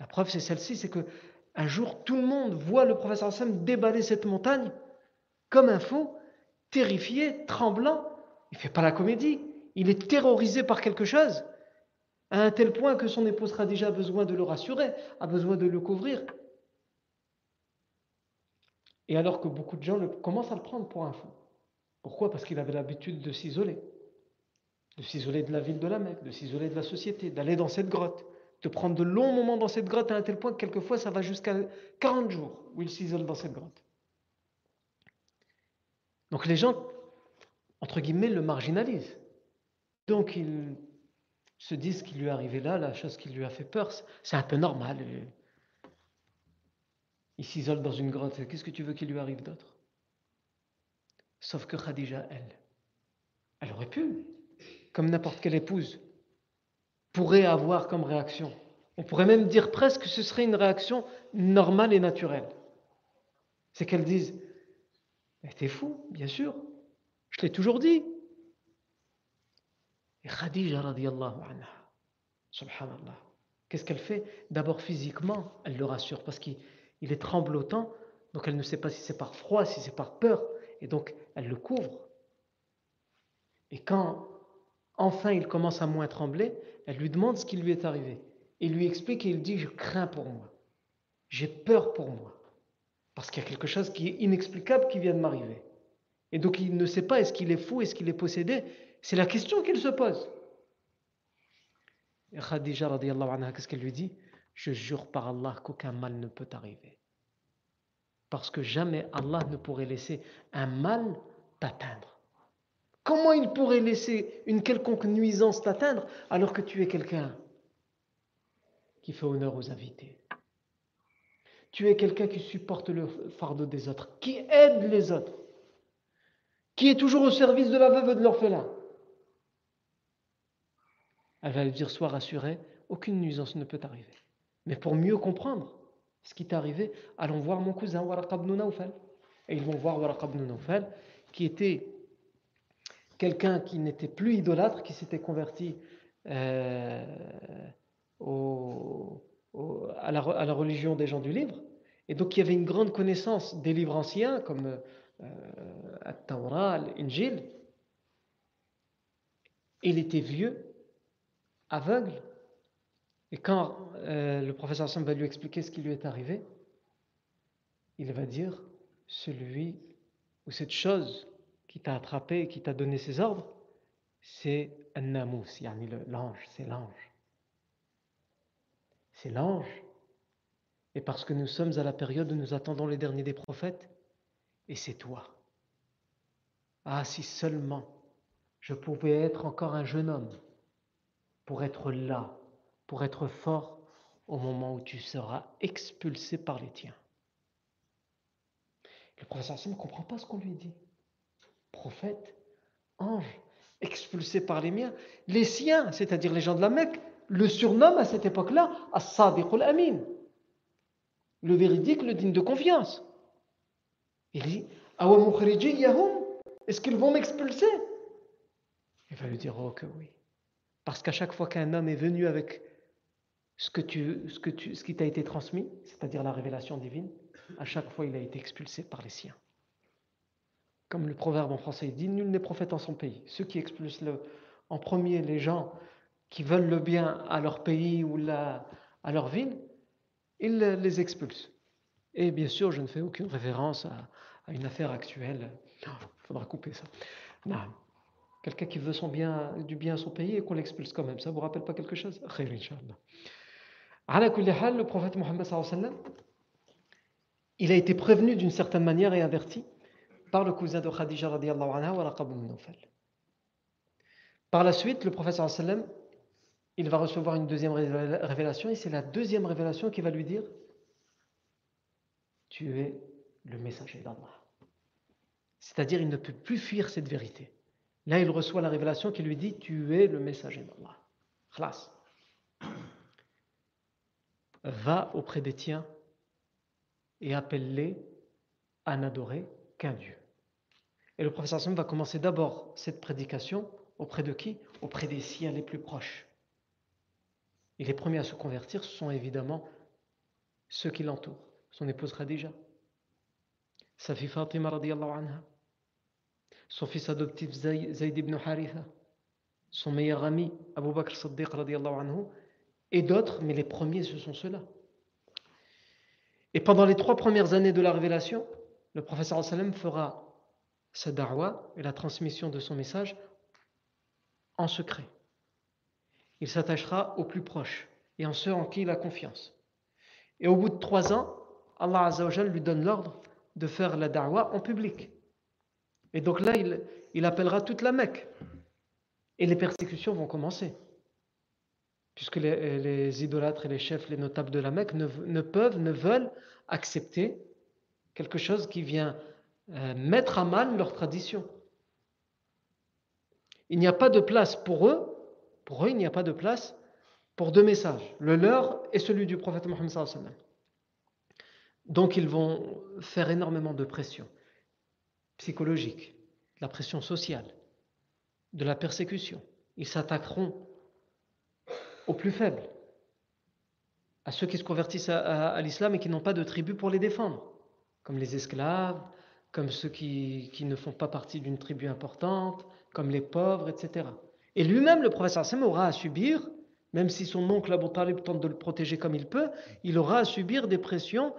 La 0.00 0.06
preuve, 0.06 0.30
c'est 0.30 0.40
celle-ci 0.40 0.76
c'est 0.76 0.88
que 0.88 1.06
un 1.54 1.66
jour, 1.66 2.04
tout 2.04 2.16
le 2.16 2.26
monde 2.26 2.54
voit 2.54 2.84
le 2.84 2.96
professeur 2.96 3.28
Hassan 3.28 3.64
déballer 3.64 4.02
cette 4.02 4.26
montagne 4.26 4.70
comme 5.48 5.68
un 5.68 5.78
fou, 5.78 6.10
terrifié, 6.70 7.46
tremblant. 7.46 8.04
Il 8.52 8.56
ne 8.56 8.60
fait 8.60 8.68
pas 8.68 8.82
la 8.82 8.92
comédie. 8.92 9.40
Il 9.74 9.88
est 9.88 10.08
terrorisé 10.08 10.62
par 10.62 10.80
quelque 10.80 11.04
chose, 11.04 11.44
à 12.30 12.42
un 12.42 12.50
tel 12.50 12.72
point 12.72 12.96
que 12.96 13.08
son 13.08 13.26
épouse 13.26 13.50
sera 13.50 13.66
déjà 13.66 13.90
besoin 13.90 14.24
de 14.24 14.34
le 14.34 14.42
rassurer, 14.42 14.92
a 15.20 15.26
besoin 15.26 15.56
de 15.56 15.66
le 15.66 15.80
couvrir. 15.80 16.22
Et 19.08 19.16
alors 19.16 19.40
que 19.40 19.48
beaucoup 19.48 19.76
de 19.76 19.82
gens 19.82 20.00
commencent 20.22 20.52
à 20.52 20.56
le 20.56 20.62
prendre 20.62 20.88
pour 20.88 21.04
un 21.04 21.12
fou. 21.12 21.28
Pourquoi? 22.02 22.30
Parce 22.30 22.44
qu'il 22.44 22.58
avait 22.58 22.72
l'habitude 22.72 23.20
de 23.20 23.32
s'isoler. 23.32 23.78
De 24.96 25.02
s'isoler 25.02 25.42
de 25.42 25.52
la 25.52 25.60
ville 25.60 25.78
de 25.78 25.86
la 25.86 25.98
Mecque, 25.98 26.22
de 26.22 26.30
s'isoler 26.30 26.68
de 26.68 26.74
la 26.74 26.82
société, 26.82 27.30
d'aller 27.30 27.56
dans 27.56 27.68
cette 27.68 27.88
grotte, 27.88 28.24
de 28.62 28.68
prendre 28.68 28.94
de 28.94 29.02
longs 29.02 29.32
moments 29.32 29.56
dans 29.56 29.68
cette 29.68 29.86
grotte 29.86 30.10
à 30.10 30.16
un 30.16 30.22
tel 30.22 30.38
point 30.38 30.52
que 30.52 30.56
quelquefois 30.56 30.98
ça 30.98 31.10
va 31.10 31.22
jusqu'à 31.22 31.56
40 32.00 32.30
jours 32.30 32.58
où 32.74 32.82
il 32.82 32.90
s'isole 32.90 33.26
dans 33.26 33.34
cette 33.34 33.52
grotte. 33.52 33.82
Donc 36.30 36.46
les 36.46 36.56
gens, 36.56 36.74
entre 37.80 38.00
guillemets, 38.00 38.28
le 38.28 38.42
marginalisent. 38.42 39.16
Donc 40.06 40.36
ils 40.36 40.76
se 41.58 41.74
disent 41.74 42.02
qu'il 42.02 42.18
lui 42.18 42.26
est 42.26 42.30
arrivé 42.30 42.60
là, 42.60 42.78
la 42.78 42.92
chose 42.92 43.16
qui 43.16 43.28
lui 43.28 43.44
a 43.44 43.50
fait 43.50 43.64
peur, 43.64 43.90
c'est 44.22 44.36
un 44.36 44.42
peu 44.42 44.56
normal. 44.56 44.98
Il 47.38 47.44
s'isole 47.44 47.82
dans 47.82 47.92
une 47.92 48.10
grotte. 48.10 48.46
Qu'est-ce 48.48 48.64
que 48.64 48.70
tu 48.70 48.82
veux 48.82 48.94
qu'il 48.94 49.08
lui 49.08 49.18
arrive 49.18 49.42
d'autre? 49.42 49.76
Sauf 51.40 51.66
que 51.66 51.76
Khadija, 51.76 52.26
elle, 52.30 52.48
elle 53.60 53.72
aurait 53.72 53.90
pu, 53.90 54.24
comme 54.92 55.10
n'importe 55.10 55.40
quelle 55.40 55.54
épouse, 55.54 56.00
pourrait 57.12 57.44
avoir 57.44 57.88
comme 57.88 58.04
réaction. 58.04 58.54
On 58.96 59.02
pourrait 59.02 59.26
même 59.26 59.46
dire 59.48 59.70
presque 59.70 60.02
que 60.02 60.08
ce 60.08 60.22
serait 60.22 60.44
une 60.44 60.54
réaction 60.54 61.04
normale 61.34 61.92
et 61.92 62.00
naturelle. 62.00 62.48
C'est 63.72 63.86
qu'elle 63.86 64.04
dise 64.04 64.40
T'es 65.58 65.68
fou, 65.68 66.06
bien 66.10 66.26
sûr, 66.26 66.54
je 67.30 67.42
l'ai 67.42 67.52
toujours 67.52 67.78
dit. 67.78 68.02
Et 70.24 70.28
Khadija, 70.28 70.80
radiallahu 70.80 71.40
anha, 71.48 71.68
subhanallah, 72.50 73.16
qu'est-ce 73.68 73.84
qu'elle 73.84 73.98
fait? 73.98 74.24
D'abord 74.50 74.80
physiquement, 74.80 75.52
elle 75.64 75.76
le 75.76 75.84
rassure 75.84 76.24
parce 76.24 76.40
qu'il 76.40 76.56
il 77.00 77.12
est 77.12 77.20
tremblotant, 77.20 77.92
donc 78.32 78.48
elle 78.48 78.56
ne 78.56 78.62
sait 78.62 78.76
pas 78.76 78.90
si 78.90 79.00
c'est 79.00 79.16
par 79.18 79.34
froid, 79.34 79.64
si 79.64 79.80
c'est 79.80 79.94
par 79.94 80.18
peur, 80.18 80.42
et 80.80 80.86
donc 80.86 81.14
elle 81.34 81.48
le 81.48 81.56
couvre. 81.56 82.08
Et 83.70 83.78
quand 83.78 84.28
enfin 84.96 85.32
il 85.32 85.46
commence 85.46 85.82
à 85.82 85.86
moins 85.86 86.08
trembler, 86.08 86.54
elle 86.86 86.96
lui 86.96 87.10
demande 87.10 87.36
ce 87.36 87.46
qui 87.46 87.56
lui 87.56 87.72
est 87.72 87.84
arrivé. 87.84 88.20
Il 88.60 88.74
lui 88.74 88.86
explique 88.86 89.26
et 89.26 89.30
il 89.30 89.42
dit, 89.42 89.58
je 89.58 89.68
crains 89.68 90.06
pour 90.06 90.24
moi, 90.24 90.52
j'ai 91.28 91.48
peur 91.48 91.92
pour 91.92 92.10
moi, 92.10 92.40
parce 93.14 93.30
qu'il 93.30 93.42
y 93.42 93.46
a 93.46 93.48
quelque 93.48 93.66
chose 93.66 93.90
qui 93.90 94.08
est 94.08 94.16
inexplicable 94.20 94.88
qui 94.88 94.98
vient 94.98 95.14
de 95.14 95.20
m'arriver. 95.20 95.62
Et 96.32 96.38
donc 96.38 96.60
il 96.60 96.76
ne 96.76 96.86
sait 96.86 97.06
pas 97.06 97.20
est-ce 97.20 97.32
qu'il 97.32 97.50
est 97.50 97.56
fou, 97.56 97.82
est-ce 97.82 97.94
qu'il 97.94 98.08
est 98.08 98.14
possédé. 98.14 98.64
C'est 99.02 99.16
la 99.16 99.26
question 99.26 99.62
qu'il 99.62 99.78
se 99.78 99.88
pose. 99.88 100.28
Et 102.32 102.38
Khadija, 102.38 102.98
qu'est-ce 102.98 103.68
qu'elle 103.68 103.80
lui 103.80 103.92
dit? 103.92 104.12
Je 104.56 104.72
jure 104.72 105.06
par 105.06 105.28
Allah 105.28 105.54
qu'aucun 105.62 105.92
mal 105.92 106.18
ne 106.18 106.26
peut 106.26 106.48
arriver. 106.52 106.98
Parce 108.30 108.50
que 108.50 108.62
jamais 108.62 109.06
Allah 109.12 109.40
ne 109.50 109.56
pourrait 109.56 109.84
laisser 109.84 110.20
un 110.52 110.66
mal 110.66 111.14
t'atteindre. 111.60 112.18
Comment 113.04 113.32
il 113.32 113.52
pourrait 113.52 113.80
laisser 113.80 114.42
une 114.46 114.62
quelconque 114.62 115.04
nuisance 115.04 115.62
t'atteindre 115.62 116.06
alors 116.30 116.52
que 116.52 116.62
tu 116.62 116.82
es 116.82 116.88
quelqu'un 116.88 117.36
qui 119.02 119.12
fait 119.12 119.26
honneur 119.26 119.54
aux 119.54 119.70
invités? 119.70 120.18
Tu 121.70 121.88
es 121.88 121.96
quelqu'un 121.96 122.26
qui 122.26 122.40
supporte 122.40 122.88
le 122.88 123.06
fardeau 123.38 123.66
des 123.66 123.88
autres, 123.88 124.18
qui 124.20 124.38
aide 124.48 124.90
les 124.90 125.12
autres, 125.12 125.34
qui 126.74 126.88
est 126.88 126.98
toujours 126.98 127.22
au 127.22 127.30
service 127.30 127.68
de 127.68 127.76
la 127.76 127.90
veuve 127.90 128.08
et 128.08 128.14
de 128.14 128.22
l'orphelin. 128.22 128.66
Elle 131.42 131.52
va 131.52 131.62
lui 131.62 131.72
dire 131.72 131.90
Sois 131.90 132.08
rassuré, 132.08 132.58
aucune 132.88 133.20
nuisance 133.20 133.54
ne 133.54 133.64
peut 133.64 133.80
arriver. 133.82 134.25
Mais 134.66 134.76
pour 134.76 134.94
mieux 134.94 135.16
comprendre 135.16 135.72
ce 136.22 136.34
qui 136.34 136.42
est 136.42 136.52
arrivé, 136.52 136.92
allons 137.18 137.40
voir 137.40 137.60
mon 137.60 137.72
cousin 137.72 138.02
Waraq 138.02 138.30
ibn 138.32 138.60
Et 139.48 139.56
ils 139.56 139.62
vont 139.62 139.76
voir 139.76 139.98
Waraq 139.98 140.22
ibn 140.24 140.56
qui 141.32 141.44
était 141.44 141.86
quelqu'un 143.18 143.60
qui 143.60 143.78
n'était 143.78 144.08
plus 144.08 144.34
idolâtre, 144.34 144.82
qui 144.82 144.92
s'était 144.92 145.20
converti 145.20 145.76
euh, 146.26 147.04
à, 149.98 150.12
la, 150.12 150.52
religion 150.52 150.96
des 150.96 151.06
gens 151.06 151.20
du 151.20 151.32
livre, 151.32 151.54
et 152.08 152.14
donc 152.14 152.30
qui 152.30 152.40
avait 152.40 152.54
une 152.54 152.64
grande 152.64 152.92
connaissance 152.92 153.60
des 153.62 153.72
livres 153.72 153.96
anciens, 153.96 154.40
comme 154.40 154.78
euh, 155.22 156.86
l'Injil. 156.98 157.42
Il 159.82 159.98
était 159.98 160.20
vieux, 160.20 160.74
aveugle, 161.70 162.12
et 163.32 163.38
quand 163.38 163.92
euh, 163.96 164.40
le 164.40 164.52
professeur 164.52 164.84
Hassan 164.84 165.04
va 165.04 165.14
lui 165.14 165.24
expliquer 165.24 165.62
ce 165.62 165.70
qui 165.70 165.82
lui 165.82 165.92
est 165.92 166.04
arrivé, 166.04 166.42
il 167.98 168.12
va 168.12 168.26
dire 168.26 168.62
celui 169.06 169.78
ou 170.46 170.50
cette 170.50 170.70
chose 170.70 171.28
qui 171.66 171.80
t'a 171.80 171.96
attrapé 171.96 172.40
et 172.40 172.48
qui 172.48 172.62
t'a 172.62 172.72
donné 172.72 172.98
ses 172.98 173.20
ordres, 173.20 173.52
c'est 174.20 174.76
un 174.94 175.02
namous, 175.02 175.44
l'ange, 176.06 176.38
c'est 176.50 176.64
l'ange. 176.64 177.12
C'est 179.12 179.30
l'ange. 179.30 179.82
Et 180.94 181.00
parce 181.00 181.24
que 181.24 181.32
nous 181.32 181.46
sommes 181.46 181.78
à 181.78 181.82
la 181.82 181.92
période 181.92 182.30
où 182.32 182.34
nous 182.34 182.54
attendons 182.54 182.86
les 182.86 182.96
derniers 182.96 183.22
des 183.22 183.34
prophètes, 183.34 183.88
et 184.68 184.76
c'est 184.76 184.94
toi. 184.94 185.36
Ah, 186.84 187.04
si 187.04 187.22
seulement 187.22 187.86
je 188.60 188.74
pouvais 188.74 189.12
être 189.12 189.46
encore 189.46 189.74
un 189.74 189.84
jeune 189.84 190.08
homme 190.08 190.30
pour 191.44 191.62
être 191.62 191.92
là 191.92 192.36
pour 192.86 193.04
être 193.04 193.28
fort 193.28 193.78
au 194.26 194.38
moment 194.38 194.74
où 194.74 194.80
tu 194.80 194.98
seras 194.98 195.46
expulsé 195.60 196.38
par 196.38 196.58
les 196.60 196.70
tiens. 196.70 196.94
Le 199.18 199.38
Hassan 199.38 199.72
ne 199.72 199.76
comprend 199.76 200.02
pas 200.02 200.18
ce 200.18 200.26
qu'on 200.26 200.38
lui 200.38 200.54
dit. 200.54 200.74
Prophète, 201.72 202.34
ange, 202.98 203.40
expulsé 203.80 204.40
par 204.40 204.60
les 204.60 204.70
miens. 204.70 204.92
Les 205.26 205.44
siens, 205.44 205.90
c'est-à-dire 205.92 206.32
les 206.32 206.40
gens 206.40 206.54
de 206.54 206.60
la 206.60 206.68
Mecque, 206.68 207.00
le 207.28 207.48
surnomment 207.48 207.98
à 207.98 208.04
cette 208.04 208.26
époque-là 208.26 208.70
As-Sadiq 208.92 209.46
al-Amin, 209.52 210.00
le 211.42 211.54
véridique, 211.54 212.02
le 212.02 212.14
digne 212.14 212.32
de 212.32 212.40
confiance. 212.40 213.04
Il 214.32 214.42
dit 214.42 214.66
Est-ce 216.66 216.80
qu'ils 216.80 216.96
vont 216.96 217.10
m'expulser? 217.10 217.66
Il 219.10 219.16
va 219.16 219.26
lui 219.28 219.38
dire 219.38 219.58
Oh 219.58 219.70
que 219.70 219.86
oui. 219.86 220.10
Parce 220.84 221.02
qu'à 221.02 221.12
chaque 221.12 221.32
fois 221.32 221.46
qu'un 221.46 221.72
homme 221.74 221.88
est 221.88 221.96
venu 221.96 222.26
avec 222.26 222.62
ce, 223.56 223.70
que 223.70 223.80
tu, 223.80 224.28
ce, 224.28 224.38
que 224.38 224.50
tu, 224.50 224.74
ce 224.74 224.84
qui 224.84 224.94
t'a 224.94 225.04
été 225.04 225.24
transmis, 225.24 225.68
c'est-à-dire 225.84 226.22
la 226.22 226.32
révélation 226.32 226.76
divine, 226.76 227.10
à 227.58 227.64
chaque 227.64 227.90
fois 227.90 228.06
il 228.06 228.14
a 228.14 228.20
été 228.20 228.38
expulsé 228.38 228.82
par 228.82 229.02
les 229.02 229.08
siens. 229.08 229.34
Comme 230.88 231.08
le 231.08 231.14
proverbe 231.14 231.52
en 231.52 231.58
français 231.58 231.88
dit 231.88 232.08
Nul 232.08 232.30
n'est 232.30 232.38
prophète 232.38 232.72
en 232.72 232.78
son 232.78 232.94
pays. 232.94 233.22
Ceux 233.26 233.44
qui 233.44 233.58
expulsent 233.58 234.04
en 234.68 234.78
premier 234.78 235.22
les 235.22 235.38
gens 235.38 235.72
qui 236.30 236.42
veulent 236.42 236.68
le 236.68 236.78
bien 236.78 237.24
à 237.28 237.40
leur 237.40 237.62
pays 237.62 238.04
ou 238.04 238.18
à 238.28 239.12
leur 239.12 239.28
ville, 239.28 239.58
ils 240.38 240.58
les 240.58 241.00
expulsent. 241.00 241.50
Et 242.14 242.30
bien 242.30 242.48
sûr, 242.48 242.72
je 242.72 242.80
ne 242.80 242.86
fais 242.86 243.00
aucune 243.00 243.26
référence 243.26 243.86
à, 243.86 244.08
une 244.48 244.64
affaire 244.64 244.92
actuelle. 244.92 245.50
Il 245.82 245.88
faudra 246.26 246.44
couper 246.44 246.72
ça. 246.72 246.84
Quelqu'un 248.42 248.66
qui 248.66 248.78
veut 248.78 248.92
du 249.64 249.74
bien 249.74 249.94
à 249.94 249.96
son 249.96 250.10
pays 250.10 250.36
et 250.36 250.40
qu'on 250.40 250.54
l'expulse 250.54 250.92
quand 250.92 251.02
même. 251.02 251.18
Ça 251.18 251.32
vous 251.32 251.40
rappelle 251.40 251.64
pas 251.64 251.74
quelque 251.74 251.96
chose? 251.96 252.20
Le 254.08 254.82
prophète 254.82 255.16
Mohammed 255.16 255.46
il 257.58 257.72
a 257.72 257.74
été 257.74 257.94
prévenu 257.94 258.36
d'une 258.36 258.50
certaine 258.50 258.84
manière 258.84 259.14
et 259.14 259.22
averti 259.22 259.64
par 260.30 260.44
le 260.44 260.52
cousin 260.52 260.80
de 260.80 260.90
Khadija 260.90 261.30
radiallahu 261.30 261.70
anha 261.70 262.14
Par 264.50 264.64
la 264.64 264.72
suite, 264.72 265.04
le 265.04 265.10
prophète 265.10 265.40
il 266.78 266.90
va 266.90 266.98
recevoir 266.98 267.36
une 267.36 267.46
deuxième 267.46 267.72
révélation 267.72 268.68
et 268.68 268.74
c'est 268.74 268.90
la 268.90 269.00
deuxième 269.00 269.46
révélation 269.46 269.90
qui 269.90 270.02
va 270.02 270.10
lui 270.10 270.24
dire 270.24 270.42
Tu 272.50 272.78
es 272.78 273.00
le 273.44 273.58
messager 273.58 274.00
d'Allah. 274.00 274.42
C'est-à-dire, 275.58 276.02
il 276.02 276.08
ne 276.08 276.18
peut 276.18 276.34
plus 276.34 276.58
fuir 276.58 276.90
cette 276.90 277.08
vérité. 277.08 277.50
Là, 278.04 278.20
il 278.20 278.30
reçoit 278.30 278.60
la 278.60 278.68
révélation 278.68 279.10
qui 279.10 279.22
lui 279.22 279.36
dit 279.36 279.56
Tu 279.58 279.98
es 279.98 280.06
le 280.06 280.20
messager 280.20 280.62
d'Allah. 280.62 280.98
Khlas. 281.54 281.90
Va 284.66 285.12
auprès 285.14 285.40
des 285.40 285.52
tiens 285.52 285.86
et 287.20 287.34
appelle-les 287.34 287.96
à 288.84 288.96
n'adorer 288.96 289.46
qu'un 289.78 289.92
Dieu. 289.92 290.16
Et 291.18 291.24
le 291.24 291.32
professeur 291.32 291.60
Sam 291.60 291.74
va 291.74 291.84
commencer 291.84 292.18
d'abord 292.18 292.72
cette 292.76 293.00
prédication 293.00 293.70
auprès 293.98 294.22
de 294.22 294.32
qui? 294.32 294.58
Auprès 294.82 295.06
des 295.06 295.20
siens 295.20 295.52
les 295.52 295.62
plus 295.62 295.78
proches. 295.78 296.26
Et 297.78 297.84
les 297.84 297.94
premiers 297.94 298.18
à 298.18 298.24
se 298.24 298.34
convertir, 298.34 298.82
ce 298.82 298.90
sont 298.90 299.10
évidemment 299.10 299.68
ceux 300.68 300.90
qui 300.90 301.02
l'entourent. 301.02 301.46
Son 301.70 301.88
épouse 301.88 302.12
Khadija, 302.12 302.50
sa 303.96 304.14
fille 304.14 304.28
Fatima 304.28 304.70
anha, 304.70 305.42
son 306.68 306.86
fils 306.86 307.08
adoptif 307.08 307.52
Zayd 307.52 308.18
ibn 308.18 308.34
Haritha, 308.34 308.84
son 309.70 309.92
meilleur 309.92 310.24
ami 310.24 310.52
Abu 310.74 310.92
Bakr 310.92 311.14
Siddiq 311.14 311.48
anhu, 311.54 312.24
et 312.92 313.02
d'autres, 313.02 313.42
mais 313.42 313.54
les 313.54 313.64
premiers 313.64 314.02
ce 314.02 314.18
sont 314.18 314.34
ceux-là. 314.34 314.62
Et 316.54 316.60
pendant 316.60 316.86
les 316.86 316.94
trois 316.94 317.16
premières 317.16 317.52
années 317.52 317.72
de 317.72 317.82
la 317.82 317.92
révélation, 317.92 318.46
le 318.94 319.02
professeur 319.02 319.44
sallam 319.44 319.72
fera 319.72 320.26
sa 320.92 321.12
da'wa 321.12 321.72
et 321.76 321.82
la 321.82 321.92
transmission 321.92 322.48
de 322.48 322.58
son 322.60 322.74
message 322.74 323.16
en 324.56 324.68
secret. 324.68 325.04
Il 326.40 326.48
s'attachera 326.48 327.18
aux 327.18 327.24
plus 327.24 327.42
proches 327.42 327.88
et 328.18 328.26
en 328.26 328.32
ceux 328.32 328.52
en 328.52 328.64
qui 328.64 328.82
il 328.82 328.90
a 328.90 328.96
confiance. 328.96 329.54
Et 330.40 330.48
au 330.48 330.56
bout 330.56 330.70
de 330.70 330.78
trois 330.78 331.12
ans, 331.12 331.36
Allah 331.78 332.06
Azzawajal 332.06 332.48
lui 332.48 332.60
donne 332.60 332.84
l'ordre 332.84 333.20
de 333.56 333.66
faire 333.66 333.96
la 333.96 334.08
da'wah 334.08 334.54
en 334.54 334.60
public. 334.60 335.10
Et 336.12 336.20
donc 336.20 336.40
là, 336.40 336.52
il, 337.12 337.24
appellera 337.24 337.60
toute 337.60 337.82
la 337.82 337.92
Mecque. 337.92 338.26
Et 339.38 339.46
les 339.46 339.56
persécutions 339.56 340.14
vont 340.14 340.26
commencer. 340.26 340.74
Puisque 342.16 342.36
les, 342.36 343.22
idolâtres 343.22 343.66
et 343.66 343.68
les 343.68 343.78
chefs, 343.78 344.08
les 344.08 344.16
notables 344.16 344.50
de 344.50 344.58
la 344.58 344.72
Mecque 344.72 344.94
ne, 344.94 345.40
peuvent, 345.42 345.78
ne 345.78 345.92
veulent 345.92 346.30
accepter 346.66 347.38
quelque 348.14 348.38
chose 348.38 348.66
qui 348.68 348.82
vient 348.82 349.16
euh, 349.72 349.94
mettre 349.94 350.38
à 350.40 350.44
mal 350.44 350.76
leur 350.76 350.92
tradition. 350.92 351.48
Il 353.68 353.78
n'y 353.78 353.86
a 353.86 353.92
pas 353.92 354.10
de 354.10 354.18
place 354.20 354.56
pour 354.56 354.88
eux, 354.88 355.14
pour 355.64 355.86
eux, 355.86 355.90
il 355.90 355.96
n'y 355.96 356.06
a 356.06 356.10
pas 356.10 356.24
de 356.24 356.32
place 356.32 356.74
pour 357.36 357.52
deux 357.52 357.62
messages, 357.62 358.14
le 358.18 358.34
leur 358.34 358.82
et 358.92 358.98
celui 358.98 359.26
du 359.26 359.36
prophète 359.36 359.66
Mohammed 359.66 359.90
donc 361.86 362.16
ils 362.16 362.28
vont 362.28 362.82
faire 363.00 363.30
énormément 363.30 363.74
de 363.74 363.84
pression 363.84 364.28
psychologique, 365.38 366.14
de 366.56 366.62
la 366.62 366.68
pression 366.68 367.00
sociale, 367.00 367.44
de 368.52 368.64
la 368.64 368.74
persécution. 368.74 369.42
Ils 369.76 369.86
s'attaqueront 369.86 370.65
aux 372.06 372.14
plus 372.14 372.30
faibles, 372.30 372.62
à 374.24 374.32
ceux 374.32 374.46
qui 374.46 374.58
se 374.58 374.64
convertissent 374.64 375.08
à, 375.08 375.60
l'islam 375.60 375.94
et 375.94 375.98
qui 375.98 376.08
n'ont 376.08 376.20
pas 376.20 376.32
de 376.32 376.42
tribu 376.42 376.74
pour 376.74 376.90
les 376.90 376.98
défendre, 376.98 377.42
comme 378.02 378.18
les 378.18 378.34
esclaves, 378.34 379.00
comme 379.52 379.70
ceux 379.70 379.88
qui, 379.88 380.50
ne 380.60 380.76
font 380.76 380.92
pas 380.92 381.08
partie 381.08 381.40
d'une 381.40 381.58
tribu 381.58 381.86
importante, 381.86 382.66
comme 382.92 383.10
les 383.10 383.20
pauvres, 383.20 383.68
etc. 383.68 384.08
Et 384.54 384.64
lui-même, 384.64 385.02
le 385.02 385.10
professeur 385.10 385.44
Sam, 385.44 385.62
aura 385.62 385.86
à 385.86 385.92
subir, 385.92 386.48
même 386.92 387.08
si 387.08 387.26
son 387.26 387.48
oncle 387.50 387.72
Abu 387.72 387.88
Talib 387.90 388.22
tente 388.22 388.40
de 388.40 388.48
le 388.48 388.56
protéger 388.56 388.98
comme 388.98 389.14
il 389.14 389.26
peut, 389.26 389.50
il 389.84 389.98
aura 389.98 390.18
à 390.18 390.24
subir 390.24 390.66
des 390.66 390.78
pressions 390.78 391.34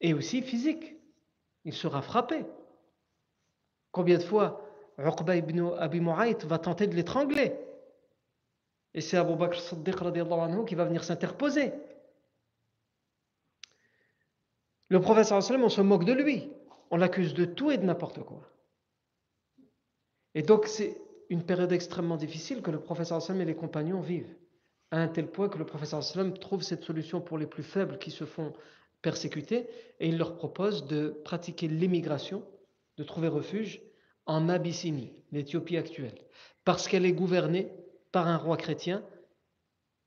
et 0.00 0.14
aussi 0.14 0.42
physique. 0.42 0.96
Il 1.64 1.72
sera 1.72 2.02
frappé. 2.02 2.44
Combien 3.90 4.18
de 4.18 4.22
fois 4.22 4.60
Uqba 4.98 5.36
ibn 5.36 5.72
Abi 5.78 6.00
Mu'ayt 6.00 6.44
va 6.44 6.58
tenter 6.58 6.86
de 6.86 6.94
l'étrangler 6.94 7.52
Et 8.94 9.00
c'est 9.00 9.16
Abu 9.16 9.34
Bakr 9.34 9.60
Siddiq 9.60 9.96
anhu 10.02 10.64
qui 10.64 10.74
va 10.74 10.84
venir 10.84 11.02
s'interposer. 11.02 11.72
Le 14.88 15.00
professeur 15.00 15.38
on 15.38 15.68
se 15.68 15.80
moque 15.80 16.04
de 16.04 16.12
lui. 16.12 16.50
On 16.90 16.96
l'accuse 16.96 17.34
de 17.34 17.44
tout 17.44 17.70
et 17.70 17.78
de 17.78 17.84
n'importe 17.84 18.20
quoi. 18.20 18.42
Et 20.34 20.42
donc 20.42 20.66
c'est 20.66 20.96
une 21.30 21.44
période 21.44 21.72
extrêmement 21.72 22.16
difficile 22.16 22.62
que 22.62 22.70
le 22.70 22.80
professeur 22.80 23.20
et 23.30 23.44
les 23.44 23.56
compagnons 23.56 24.00
vivent. 24.00 24.36
À 24.90 24.98
un 24.98 25.08
tel 25.08 25.26
point 25.26 25.48
que 25.48 25.58
le 25.58 25.66
professeur 25.66 26.02
trouve 26.38 26.62
cette 26.62 26.84
solution 26.84 27.20
pour 27.20 27.38
les 27.38 27.46
plus 27.46 27.62
faibles 27.62 27.98
qui 27.98 28.10
se 28.10 28.24
font 28.24 28.52
persécutés, 29.02 29.68
et 30.00 30.08
il 30.08 30.18
leur 30.18 30.36
propose 30.36 30.86
de 30.86 31.08
pratiquer 31.24 31.68
l'émigration, 31.68 32.44
de 32.96 33.04
trouver 33.04 33.28
refuge 33.28 33.82
en 34.26 34.48
Abyssinie, 34.48 35.12
l'Éthiopie 35.32 35.76
actuelle, 35.76 36.18
parce 36.64 36.86
qu'elle 36.86 37.04
est 37.04 37.12
gouvernée 37.12 37.72
par 38.14 38.28
un 38.28 38.36
roi 38.36 38.56
chrétien 38.56 39.02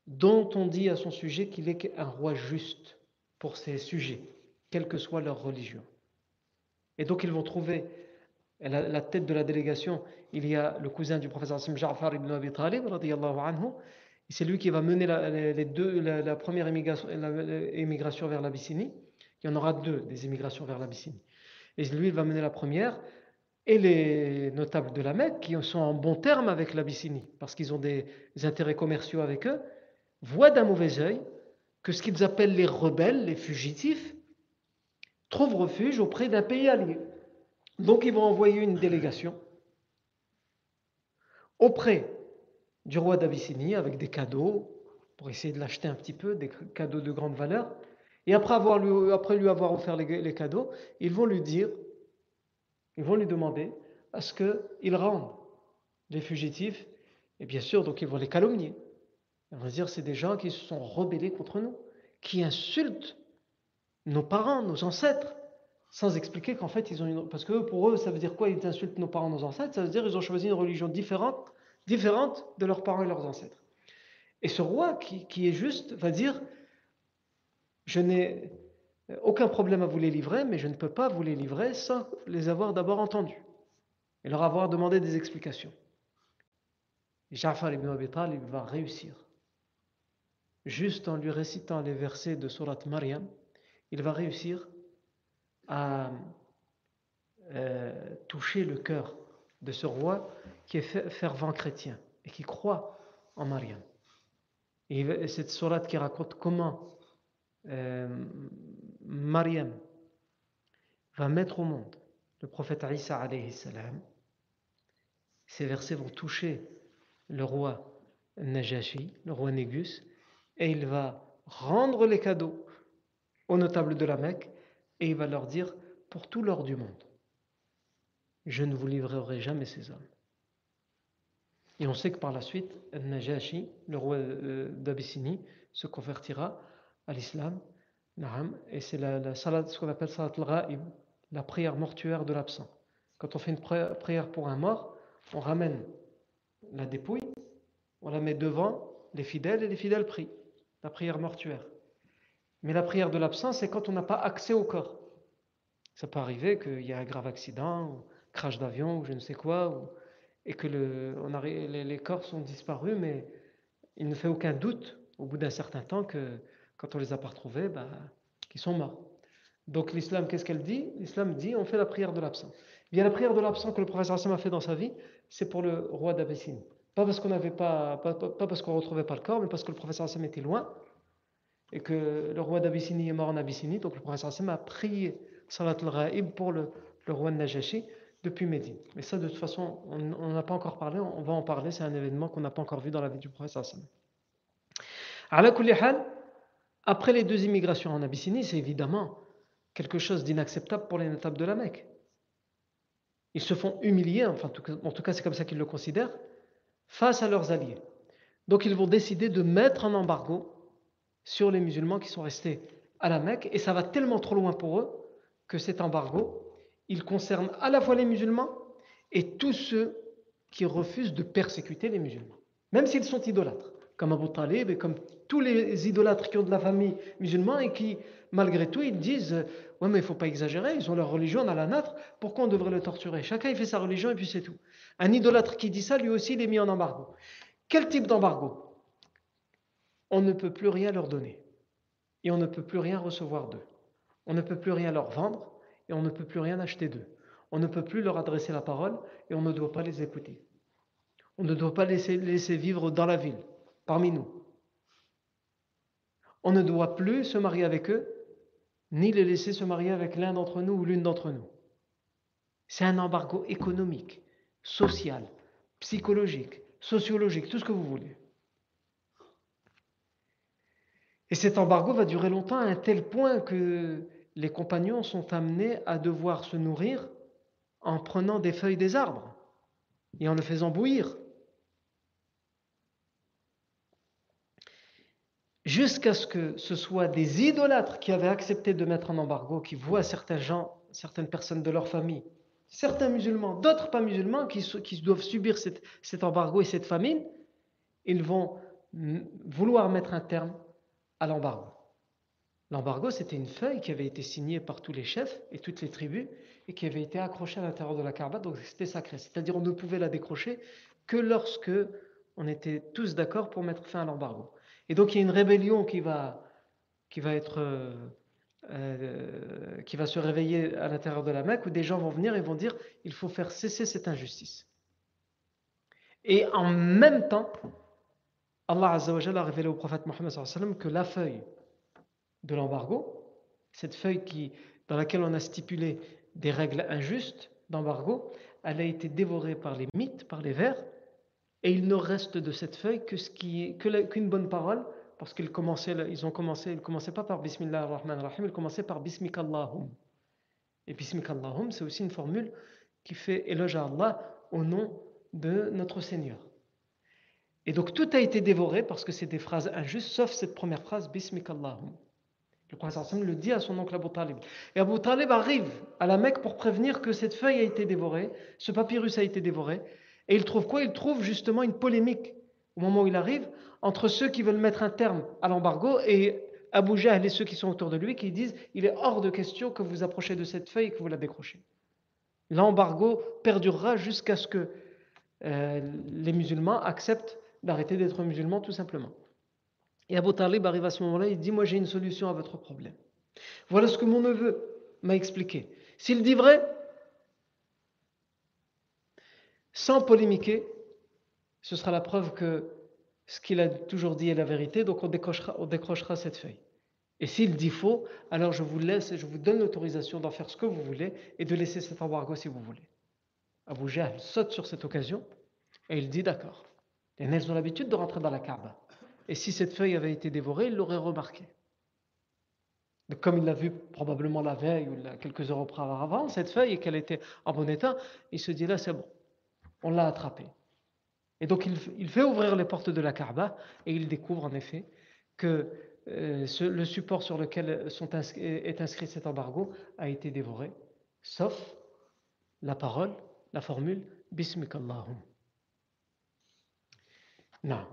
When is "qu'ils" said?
27.54-27.74, 32.02-32.24, 70.02-70.16, 168.48-168.60, 205.44-205.58, 345.34-345.50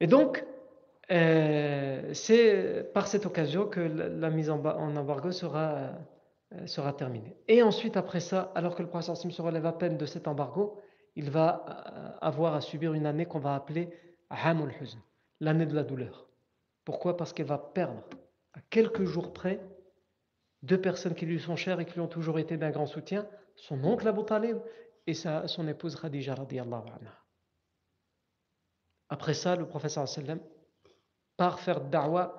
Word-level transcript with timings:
Et 0.00 0.06
donc, 0.06 0.44
euh, 1.10 2.14
c'est 2.14 2.90
par 2.94 3.06
cette 3.06 3.26
occasion 3.26 3.66
que 3.66 3.80
la, 3.80 4.30
mise 4.30 4.50
en, 4.50 4.64
embargo 4.64 5.32
sera, 5.32 5.90
sera 6.66 6.92
terminée. 6.92 7.36
Et 7.48 7.62
ensuite, 7.62 7.96
après 7.96 8.20
ça, 8.20 8.52
alors 8.54 8.74
que 8.74 8.82
le 8.82 8.88
prophète 8.88 9.14
se 9.16 9.42
relève 9.42 9.66
à 9.66 9.72
peine 9.72 9.96
de 9.96 10.06
cet 10.06 10.26
embargo, 10.26 10.80
il 11.16 11.30
va 11.30 11.64
euh, 11.68 12.18
avoir 12.20 12.54
à 12.54 12.60
subir 12.60 12.92
une 12.94 13.06
année 13.06 13.26
qu'on 13.26 13.38
va 13.38 13.54
appeler 13.54 13.90
Hamul 14.30 14.72
Huzn, 14.80 14.98
l'année 15.40 15.66
de 15.66 15.74
la 15.74 15.82
douleur. 15.82 16.28
Pourquoi? 16.84 17.16
Parce 17.16 17.32
qu'il 17.32 17.44
va 17.44 17.58
perdre, 17.58 18.02
à 18.52 18.60
quelques 18.70 19.04
jours 19.04 19.32
près, 19.32 19.60
deux 20.62 20.80
personnes 20.80 21.14
qui 21.14 21.26
lui 21.26 21.40
sont 21.40 21.56
chères 21.56 21.80
et 21.80 21.86
qui 21.86 21.94
lui 21.94 22.00
ont 22.00 22.08
toujours 22.08 22.38
été 22.38 22.56
d'un 22.56 22.70
grand 22.70 22.86
soutien, 22.86 23.26
son 23.56 23.82
oncle 23.84 24.06
Abu 24.08 24.24
Talib 24.24 24.58
et 25.06 25.14
sa, 25.14 25.46
son 25.48 25.66
épouse 25.68 25.96
Khadija. 25.96 26.34
Après 29.08 29.34
ça, 29.34 29.56
le 29.56 29.66
professeur 29.66 30.06
sallam 30.08 30.40
part 31.36 31.60
faire 31.60 31.80
da'wah 31.80 32.36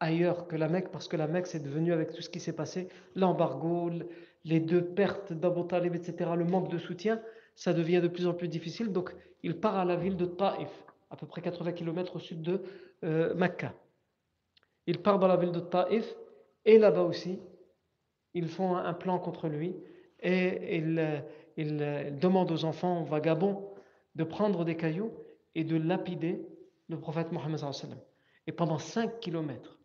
ailleurs 0.00 0.46
que 0.48 0.56
la 0.56 0.68
Mecque, 0.68 0.90
parce 0.90 1.06
que 1.08 1.16
la 1.16 1.26
Mecque, 1.28 1.46
c'est 1.46 1.62
devenu, 1.62 1.92
avec 1.92 2.12
tout 2.12 2.22
ce 2.22 2.30
qui 2.30 2.40
s'est 2.40 2.54
passé, 2.56 2.88
l'embargo, 3.14 3.90
les 4.44 4.60
deux 4.60 4.84
pertes 4.84 5.32
d'Abu 5.32 5.66
Talib, 5.66 5.94
etc., 5.94 6.30
le 6.36 6.44
manque 6.44 6.70
de 6.70 6.78
soutien, 6.78 7.20
ça 7.54 7.72
devient 7.72 8.00
de 8.00 8.08
plus 8.08 8.26
en 8.26 8.34
plus 8.34 8.48
difficile. 8.48 8.90
Donc, 8.92 9.14
il 9.42 9.60
part 9.60 9.76
à 9.76 9.84
la 9.84 9.96
ville 9.96 10.16
de 10.16 10.24
Taif, 10.26 10.70
à 11.10 11.16
peu 11.16 11.26
près 11.26 11.42
80 11.42 11.72
km 11.72 12.16
au 12.16 12.18
sud 12.18 12.42
de 12.42 12.62
euh, 13.04 13.34
Mecca. 13.34 13.74
Il 14.86 14.98
part 14.98 15.18
dans 15.18 15.28
la 15.28 15.36
ville 15.36 15.52
de 15.52 15.60
Taif, 15.60 16.16
et 16.64 16.78
là-bas 16.78 17.02
aussi, 17.02 17.38
ils 18.34 18.48
font 18.48 18.76
un 18.76 18.94
plan 18.94 19.18
contre 19.18 19.48
lui, 19.48 19.76
et 20.22 20.78
ils, 20.78 21.24
il 21.56 22.18
demandent 22.18 22.52
aux 22.52 22.64
enfants 22.64 23.02
vagabonds 23.02 23.70
de 24.14 24.24
prendre 24.24 24.64
des 24.64 24.76
cailloux 24.76 25.12
et 25.54 25.64
de 25.64 25.76
lapider 25.76 26.46
le 26.88 26.98
prophète 26.98 27.32
Mohammed. 27.32 27.60
Et 28.46 28.52
pendant 28.52 28.78
5 28.78 29.20
kilomètres, 29.20 29.79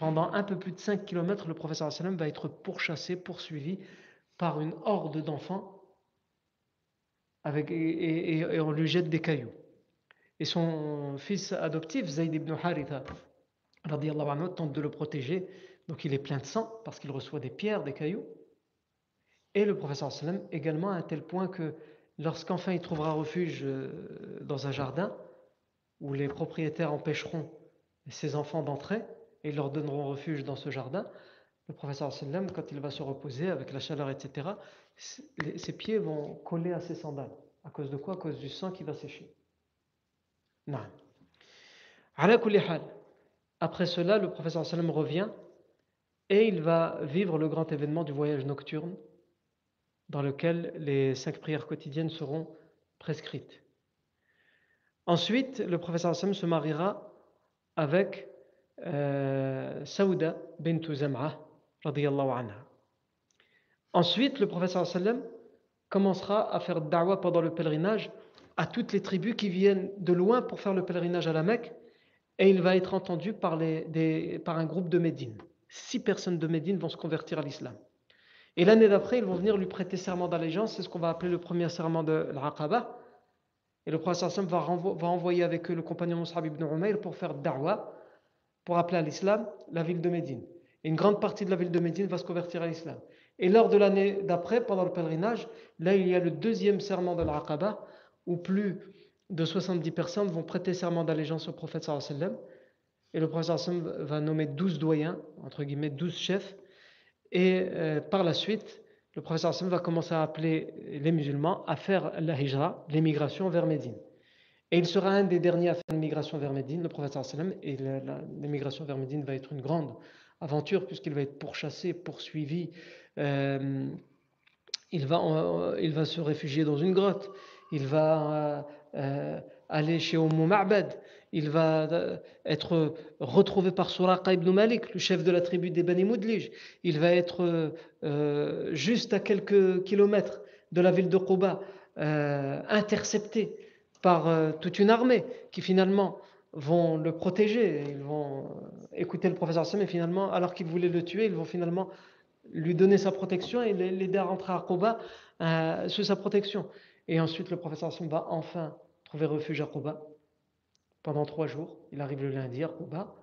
pendant 0.00 0.32
un 0.32 0.42
peu 0.42 0.58
plus 0.58 0.72
de 0.72 0.78
5 0.78 1.04
kilomètres, 1.04 1.46
le 1.46 1.52
prophète 1.52 1.82
va 1.82 2.26
être 2.26 2.48
pourchassé, 2.48 3.16
poursuivi 3.16 3.78
par 4.38 4.62
une 4.62 4.72
horde 4.86 5.22
d'enfants 5.22 5.84
avec, 7.44 7.70
et, 7.70 8.58
on 8.60 8.70
lui 8.70 8.88
jette 8.88 9.10
des 9.10 9.20
cailloux. 9.20 9.52
Et 10.38 10.46
son 10.46 11.18
fils 11.18 11.52
adoptif, 11.52 12.06
Zayd 12.06 12.34
ibn 12.34 12.54
Haritha, 12.62 13.04
anhu, 13.84 14.54
tente 14.56 14.72
de 14.72 14.80
le 14.80 14.90
protéger, 14.90 15.46
donc 15.86 16.06
il 16.06 16.14
est 16.14 16.18
plein 16.18 16.38
de 16.38 16.46
sang 16.46 16.80
parce 16.86 16.98
qu'il 16.98 17.10
reçoit 17.10 17.38
des 17.38 17.50
pierres, 17.50 17.84
des 17.84 17.92
cailloux. 17.92 18.24
Et 19.52 19.66
le 19.66 19.76
professeur 19.76 20.10
sallam 20.10 20.40
également 20.50 20.92
à 20.92 21.02
tel 21.02 21.22
point 21.22 21.46
que 21.46 21.74
lorsqu'enfin 22.18 22.72
il 22.72 22.80
trouvera 22.80 23.12
refuge 23.12 23.64
euh, 23.64 24.38
dans 24.40 24.66
un 24.66 24.72
jardin 24.72 25.14
où 26.00 26.14
les 26.14 26.28
propriétaires 26.28 26.94
empêcheront 26.94 27.50
ses 28.08 28.34
enfants 28.34 28.62
d'entrer 28.62 29.02
et 29.44 29.52
leur 29.52 29.70
donneront 29.70 30.08
refuge 30.08 30.44
dans 30.44 30.56
ce 30.56 30.70
jardin, 30.70 31.06
le 31.68 31.74
professeur 31.74 32.12
sallam, 32.12 32.50
quand 32.50 32.72
il 32.72 32.80
va 32.80 32.90
se 32.90 33.02
reposer 33.02 33.50
avec 33.50 33.72
la 33.72 33.80
chaleur, 33.80 34.10
etc., 34.10 34.48
ses 34.96 35.72
pieds 35.72 35.98
vont 35.98 36.34
coller 36.44 36.72
à 36.72 36.80
ses 36.80 36.94
sandales. 36.94 37.30
À 37.64 37.70
cause 37.70 37.90
de 37.90 37.96
quoi? 37.96 38.14
À 38.14 38.16
cause 38.16 38.38
du 38.38 38.48
sang 38.48 38.70
qui 38.72 38.82
va 38.82 38.94
sécher. 38.94 39.34
Non. 40.66 40.80
Après 42.16 43.86
cela, 43.86 44.18
le 44.18 44.30
professeur 44.30 44.66
sallam 44.66 44.90
revient 44.90 45.28
et 46.28 46.46
il 46.46 46.60
va 46.60 47.00
vivre 47.02 47.38
le 47.38 47.48
grand 47.48 47.70
événement 47.72 48.04
du 48.04 48.12
voyage 48.12 48.44
nocturne 48.44 48.96
dans 50.08 50.22
lequel 50.22 50.72
les 50.76 51.14
cinq 51.14 51.38
prières 51.38 51.66
quotidiennes 51.66 52.10
seront 52.10 52.48
prescrites. 52.98 53.62
Ensuite, 55.06 55.60
le 55.60 55.78
professeur 55.78 56.12
Hassan 56.12 56.34
se 56.34 56.46
mariera 56.46 57.12
avec 57.76 58.28
euh, 58.86 59.84
Saouda 59.84 60.36
bint 60.58 60.80
Zam'a, 60.92 61.38
anha. 61.84 62.54
Ensuite, 63.92 64.38
le 64.38 64.46
professeur 64.46 64.86
sallam 64.86 65.22
commencera 65.88 66.54
à 66.54 66.60
faire 66.60 66.80
da'wah 66.80 67.20
pendant 67.20 67.40
le 67.40 67.50
pèlerinage 67.50 68.10
à 68.56 68.66
toutes 68.66 68.92
les 68.92 69.02
tribus 69.02 69.34
qui 69.34 69.48
viennent 69.48 69.90
de 69.98 70.12
loin 70.12 70.42
pour 70.42 70.60
faire 70.60 70.74
le 70.74 70.84
pèlerinage 70.84 71.26
à 71.26 71.32
la 71.32 71.42
Mecque 71.42 71.72
et 72.38 72.48
il 72.48 72.62
va 72.62 72.76
être 72.76 72.94
entendu 72.94 73.32
par, 73.32 73.56
les, 73.56 74.38
par 74.44 74.58
un 74.58 74.64
groupe 74.64 74.88
de 74.88 74.98
Médine. 74.98 75.36
Six 75.68 76.00
personnes 76.00 76.38
de 76.38 76.46
Médine 76.46 76.78
vont 76.78 76.88
se 76.88 76.96
convertir 76.96 77.38
à 77.38 77.42
l'islam. 77.42 77.74
Et 78.56 78.64
l'année 78.64 78.88
d'après, 78.88 79.18
ils 79.18 79.24
vont 79.24 79.34
venir 79.34 79.56
lui 79.56 79.66
prêter 79.66 79.96
serment 79.96 80.28
d'allégeance, 80.28 80.74
c'est 80.74 80.82
ce 80.82 80.88
qu'on 80.88 80.98
va 80.98 81.10
appeler 81.10 81.30
le 81.30 81.38
premier 81.38 81.68
serment 81.68 82.02
de 82.02 82.28
l'Aqaba. 82.32 82.98
Et 83.86 83.90
le 83.90 83.98
prophète 83.98 84.30
sallam 84.30 84.48
va, 84.48 84.58
envoyer 85.06 85.42
avec 85.42 85.70
eux 85.70 85.74
le 85.74 85.82
compagnon 85.82 86.18
Mus'ab 86.18 86.46
ibn 86.46 86.64
Umayr 86.64 87.00
pour 87.00 87.16
faire 87.16 87.34
da'wah, 87.34 87.92
pour 88.70 88.78
appeler 88.78 88.98
à 88.98 89.02
l'islam 89.02 89.48
la 89.72 89.82
ville 89.82 90.00
de 90.00 90.08
Médine. 90.08 90.44
Et 90.84 90.88
une 90.90 90.94
grande 90.94 91.20
partie 91.20 91.44
de 91.44 91.50
la 91.50 91.56
ville 91.56 91.72
de 91.72 91.80
Médine 91.80 92.06
va 92.06 92.18
se 92.18 92.22
convertir 92.22 92.62
à 92.62 92.68
l'islam. 92.68 93.00
Et 93.40 93.48
lors 93.48 93.68
de 93.68 93.76
l'année 93.76 94.20
d'après, 94.22 94.64
pendant 94.64 94.84
le 94.84 94.92
pèlerinage, 94.92 95.48
là 95.80 95.96
il 95.96 96.06
y 96.06 96.14
a 96.14 96.20
le 96.20 96.30
deuxième 96.30 96.78
serment 96.78 97.16
de 97.16 97.24
l'Aqaba, 97.24 97.84
où 98.26 98.36
plus 98.36 98.78
de 99.28 99.44
70 99.44 99.90
personnes 99.90 100.28
vont 100.28 100.44
prêter 100.44 100.72
serment 100.72 101.02
d'allégeance 101.02 101.48
au 101.48 101.52
prophète 101.52 101.82
sallam. 101.82 102.36
Et 103.12 103.18
le 103.18 103.28
prophète 103.28 103.58
sallam 103.58 103.80
va 104.04 104.20
nommer 104.20 104.46
12 104.46 104.78
doyens, 104.78 105.18
entre 105.42 105.64
guillemets 105.64 105.90
12 105.90 106.16
chefs, 106.16 106.56
et 107.32 107.66
euh, 107.72 108.00
par 108.00 108.22
la 108.22 108.34
suite, 108.34 108.84
le 109.16 109.22
professeur 109.22 109.50
Hassan 109.50 109.68
va 109.68 109.80
commencer 109.80 110.14
à 110.14 110.22
appeler 110.22 110.72
les 110.86 111.10
musulmans 111.10 111.64
à 111.66 111.74
faire 111.74 112.12
la 112.20 112.40
hijra, 112.40 112.86
l'émigration 112.88 113.48
vers 113.48 113.66
Médine. 113.66 113.96
Et 114.72 114.78
il 114.78 114.86
sera 114.86 115.10
un 115.10 115.24
des 115.24 115.40
derniers 115.40 115.68
à 115.68 115.74
faire 115.74 115.84
l'émigration 115.92 116.38
vers 116.38 116.52
Médine, 116.52 116.82
le 116.82 116.88
professeur 116.88 117.20
Hassan, 117.20 117.54
et 117.62 117.76
l'émigration 118.40 118.84
vers 118.84 118.96
Médine 118.96 119.24
va 119.24 119.34
être 119.34 119.52
une 119.52 119.60
grande 119.60 119.94
aventure 120.40 120.86
puisqu'il 120.86 121.12
va 121.12 121.22
être 121.22 121.38
pourchassé, 121.38 121.92
poursuivi. 121.92 122.70
Euh, 123.18 123.88
il, 124.92 125.06
va, 125.06 125.20
euh, 125.20 125.78
il 125.80 125.92
va 125.92 126.04
se 126.04 126.20
réfugier 126.20 126.64
dans 126.64 126.76
une 126.76 126.92
grotte. 126.92 127.30
Il 127.72 127.86
va 127.86 128.66
aller 129.68 129.98
chez 129.98 130.16
Umm 130.16 130.46
Ma'bad 130.46 130.96
il 131.32 131.50
va 131.50 131.90
euh, 131.92 132.16
être 132.44 132.94
retrouvé 133.20 133.70
par 133.70 133.90
Suraqa 133.90 134.32
ibn 134.32 134.50
Malik, 134.50 134.92
le 134.94 135.00
chef 135.00 135.22
de 135.22 135.30
la 135.30 135.40
tribu 135.40 135.70
des 135.70 135.82
Bani 135.82 136.04
Moudlij. 136.04 136.50
Il 136.82 136.98
va 136.98 137.14
être 137.14 137.72
euh, 138.02 138.74
juste 138.74 139.12
à 139.12 139.20
quelques 139.20 139.84
kilomètres 139.84 140.40
de 140.72 140.80
la 140.80 140.90
ville 140.90 141.08
de 141.08 141.18
Quba, 141.18 141.60
euh, 141.98 142.60
intercepté 142.68 143.56
par 144.02 144.28
toute 144.60 144.78
une 144.78 144.90
armée 144.90 145.24
qui 145.52 145.60
finalement 145.60 146.18
vont 146.52 146.96
le 146.96 147.12
protéger. 147.12 147.84
Ils 147.88 148.02
vont 148.02 148.48
écouter 148.92 149.28
le 149.28 149.34
professeur 149.34 149.66
Sam 149.66 149.80
et 149.82 149.86
finalement, 149.86 150.32
alors 150.32 150.54
qu'ils 150.54 150.66
voulaient 150.66 150.88
le 150.88 151.04
tuer, 151.04 151.26
ils 151.26 151.34
vont 151.34 151.44
finalement 151.44 151.88
lui 152.52 152.74
donner 152.74 152.98
sa 152.98 153.12
protection 153.12 153.62
et 153.62 153.72
l'aider 153.72 154.18
à 154.18 154.24
rentrer 154.24 154.52
à 154.52 154.64
Quba 154.66 154.98
sous 155.88 156.04
sa 156.04 156.16
protection. 156.16 156.66
Et 157.08 157.20
ensuite, 157.20 157.50
le 157.50 157.56
professeur 157.56 157.92
Sam 157.92 158.08
va 158.08 158.26
enfin 158.30 158.74
trouver 159.04 159.26
refuge 159.26 159.60
à 159.60 159.66
Quba 159.66 160.02
pendant 161.02 161.24
trois 161.24 161.46
jours. 161.46 161.76
Il 161.92 162.00
arrive 162.00 162.22
le 162.22 162.30
lundi 162.30 162.64
à 162.64 162.68
Quba. 162.68 163.14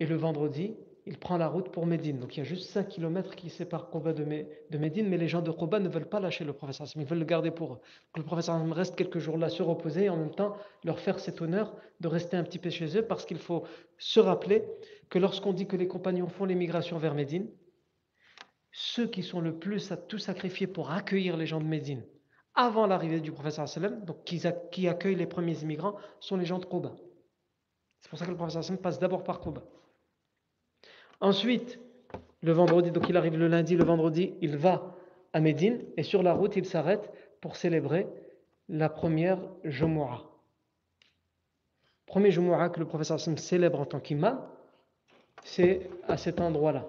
Et 0.00 0.06
le 0.06 0.16
vendredi, 0.16 0.76
il 1.06 1.18
prend 1.18 1.36
la 1.36 1.48
route 1.48 1.70
pour 1.70 1.86
Médine. 1.86 2.18
Donc 2.18 2.36
il 2.36 2.40
y 2.40 2.42
a 2.42 2.44
juste 2.44 2.70
5 2.70 2.88
km 2.88 3.34
qui 3.34 3.50
séparent 3.50 3.90
Quba 3.90 4.12
de, 4.12 4.24
Médine, 4.24 5.08
mais 5.08 5.16
les 5.16 5.28
gens 5.28 5.42
de 5.42 5.50
Quba 5.50 5.80
ne 5.80 5.88
veulent 5.88 6.08
pas 6.08 6.20
lâcher 6.20 6.44
le 6.44 6.52
professeur 6.52 6.86
ils 6.94 7.04
veulent 7.04 7.18
le 7.18 7.24
garder 7.24 7.50
pour 7.50 7.74
eux. 7.74 7.80
Que 8.12 8.20
le 8.20 8.26
professeur 8.26 8.62
reste 8.74 8.96
quelques 8.96 9.18
jours 9.18 9.38
là, 9.38 9.48
se 9.48 9.62
reposer 9.62 10.04
et 10.04 10.08
en 10.08 10.16
même 10.16 10.34
temps 10.34 10.56
leur 10.84 11.00
faire 11.00 11.18
cet 11.18 11.40
honneur 11.40 11.74
de 12.00 12.08
rester 12.08 12.36
un 12.36 12.44
petit 12.44 12.58
peu 12.58 12.70
chez 12.70 12.96
eux 12.96 13.02
parce 13.02 13.24
qu'il 13.24 13.38
faut 13.38 13.64
se 13.98 14.20
rappeler 14.20 14.64
que 15.08 15.18
lorsqu'on 15.18 15.52
dit 15.52 15.66
que 15.66 15.76
les 15.76 15.88
compagnons 15.88 16.28
font 16.28 16.44
l'émigration 16.44 16.98
vers 16.98 17.14
Médine, 17.14 17.48
ceux 18.72 19.06
qui 19.06 19.22
sont 19.22 19.40
le 19.40 19.58
plus 19.58 19.90
à 19.90 19.96
tout 19.96 20.18
sacrifier 20.18 20.66
pour 20.66 20.90
accueillir 20.90 21.36
les 21.36 21.46
gens 21.46 21.60
de 21.60 21.66
Médine 21.66 22.04
avant 22.54 22.86
l'arrivée 22.86 23.20
du 23.20 23.32
professeur 23.32 23.66
donc 24.02 24.24
qui, 24.24 24.86
accueillent 24.88 25.14
les 25.14 25.26
premiers 25.26 25.62
immigrants, 25.62 25.96
sont 26.18 26.36
les 26.36 26.44
gens 26.44 26.58
de 26.58 26.66
Quba. 26.66 26.94
C'est 28.00 28.08
pour 28.08 28.18
ça 28.18 28.26
que 28.26 28.30
le 28.30 28.36
professeur 28.36 28.78
passe 28.78 28.98
d'abord 28.98 29.24
par 29.24 29.40
Quba. 29.40 29.62
Ensuite, 31.20 31.78
le 32.42 32.52
vendredi, 32.52 32.90
donc 32.90 33.08
il 33.08 33.16
arrive 33.16 33.36
le 33.36 33.48
lundi, 33.48 33.76
le 33.76 33.84
vendredi, 33.84 34.34
il 34.40 34.56
va 34.56 34.96
à 35.32 35.40
Médine 35.40 35.80
et 35.96 36.02
sur 36.02 36.22
la 36.22 36.32
route, 36.32 36.56
il 36.56 36.64
s'arrête 36.64 37.10
pour 37.40 37.56
célébrer 37.56 38.06
la 38.68 38.88
première 38.88 39.38
Jumu'ah. 39.64 40.22
Premier 42.06 42.30
Jumu'ah 42.30 42.70
que 42.70 42.80
le 42.80 42.86
professeur 42.86 43.20
célèbre 43.20 43.80
en 43.80 43.84
tant 43.84 44.00
qu'imam, 44.00 44.40
c'est 45.44 45.88
à 46.08 46.16
cet 46.16 46.40
endroit-là. 46.40 46.88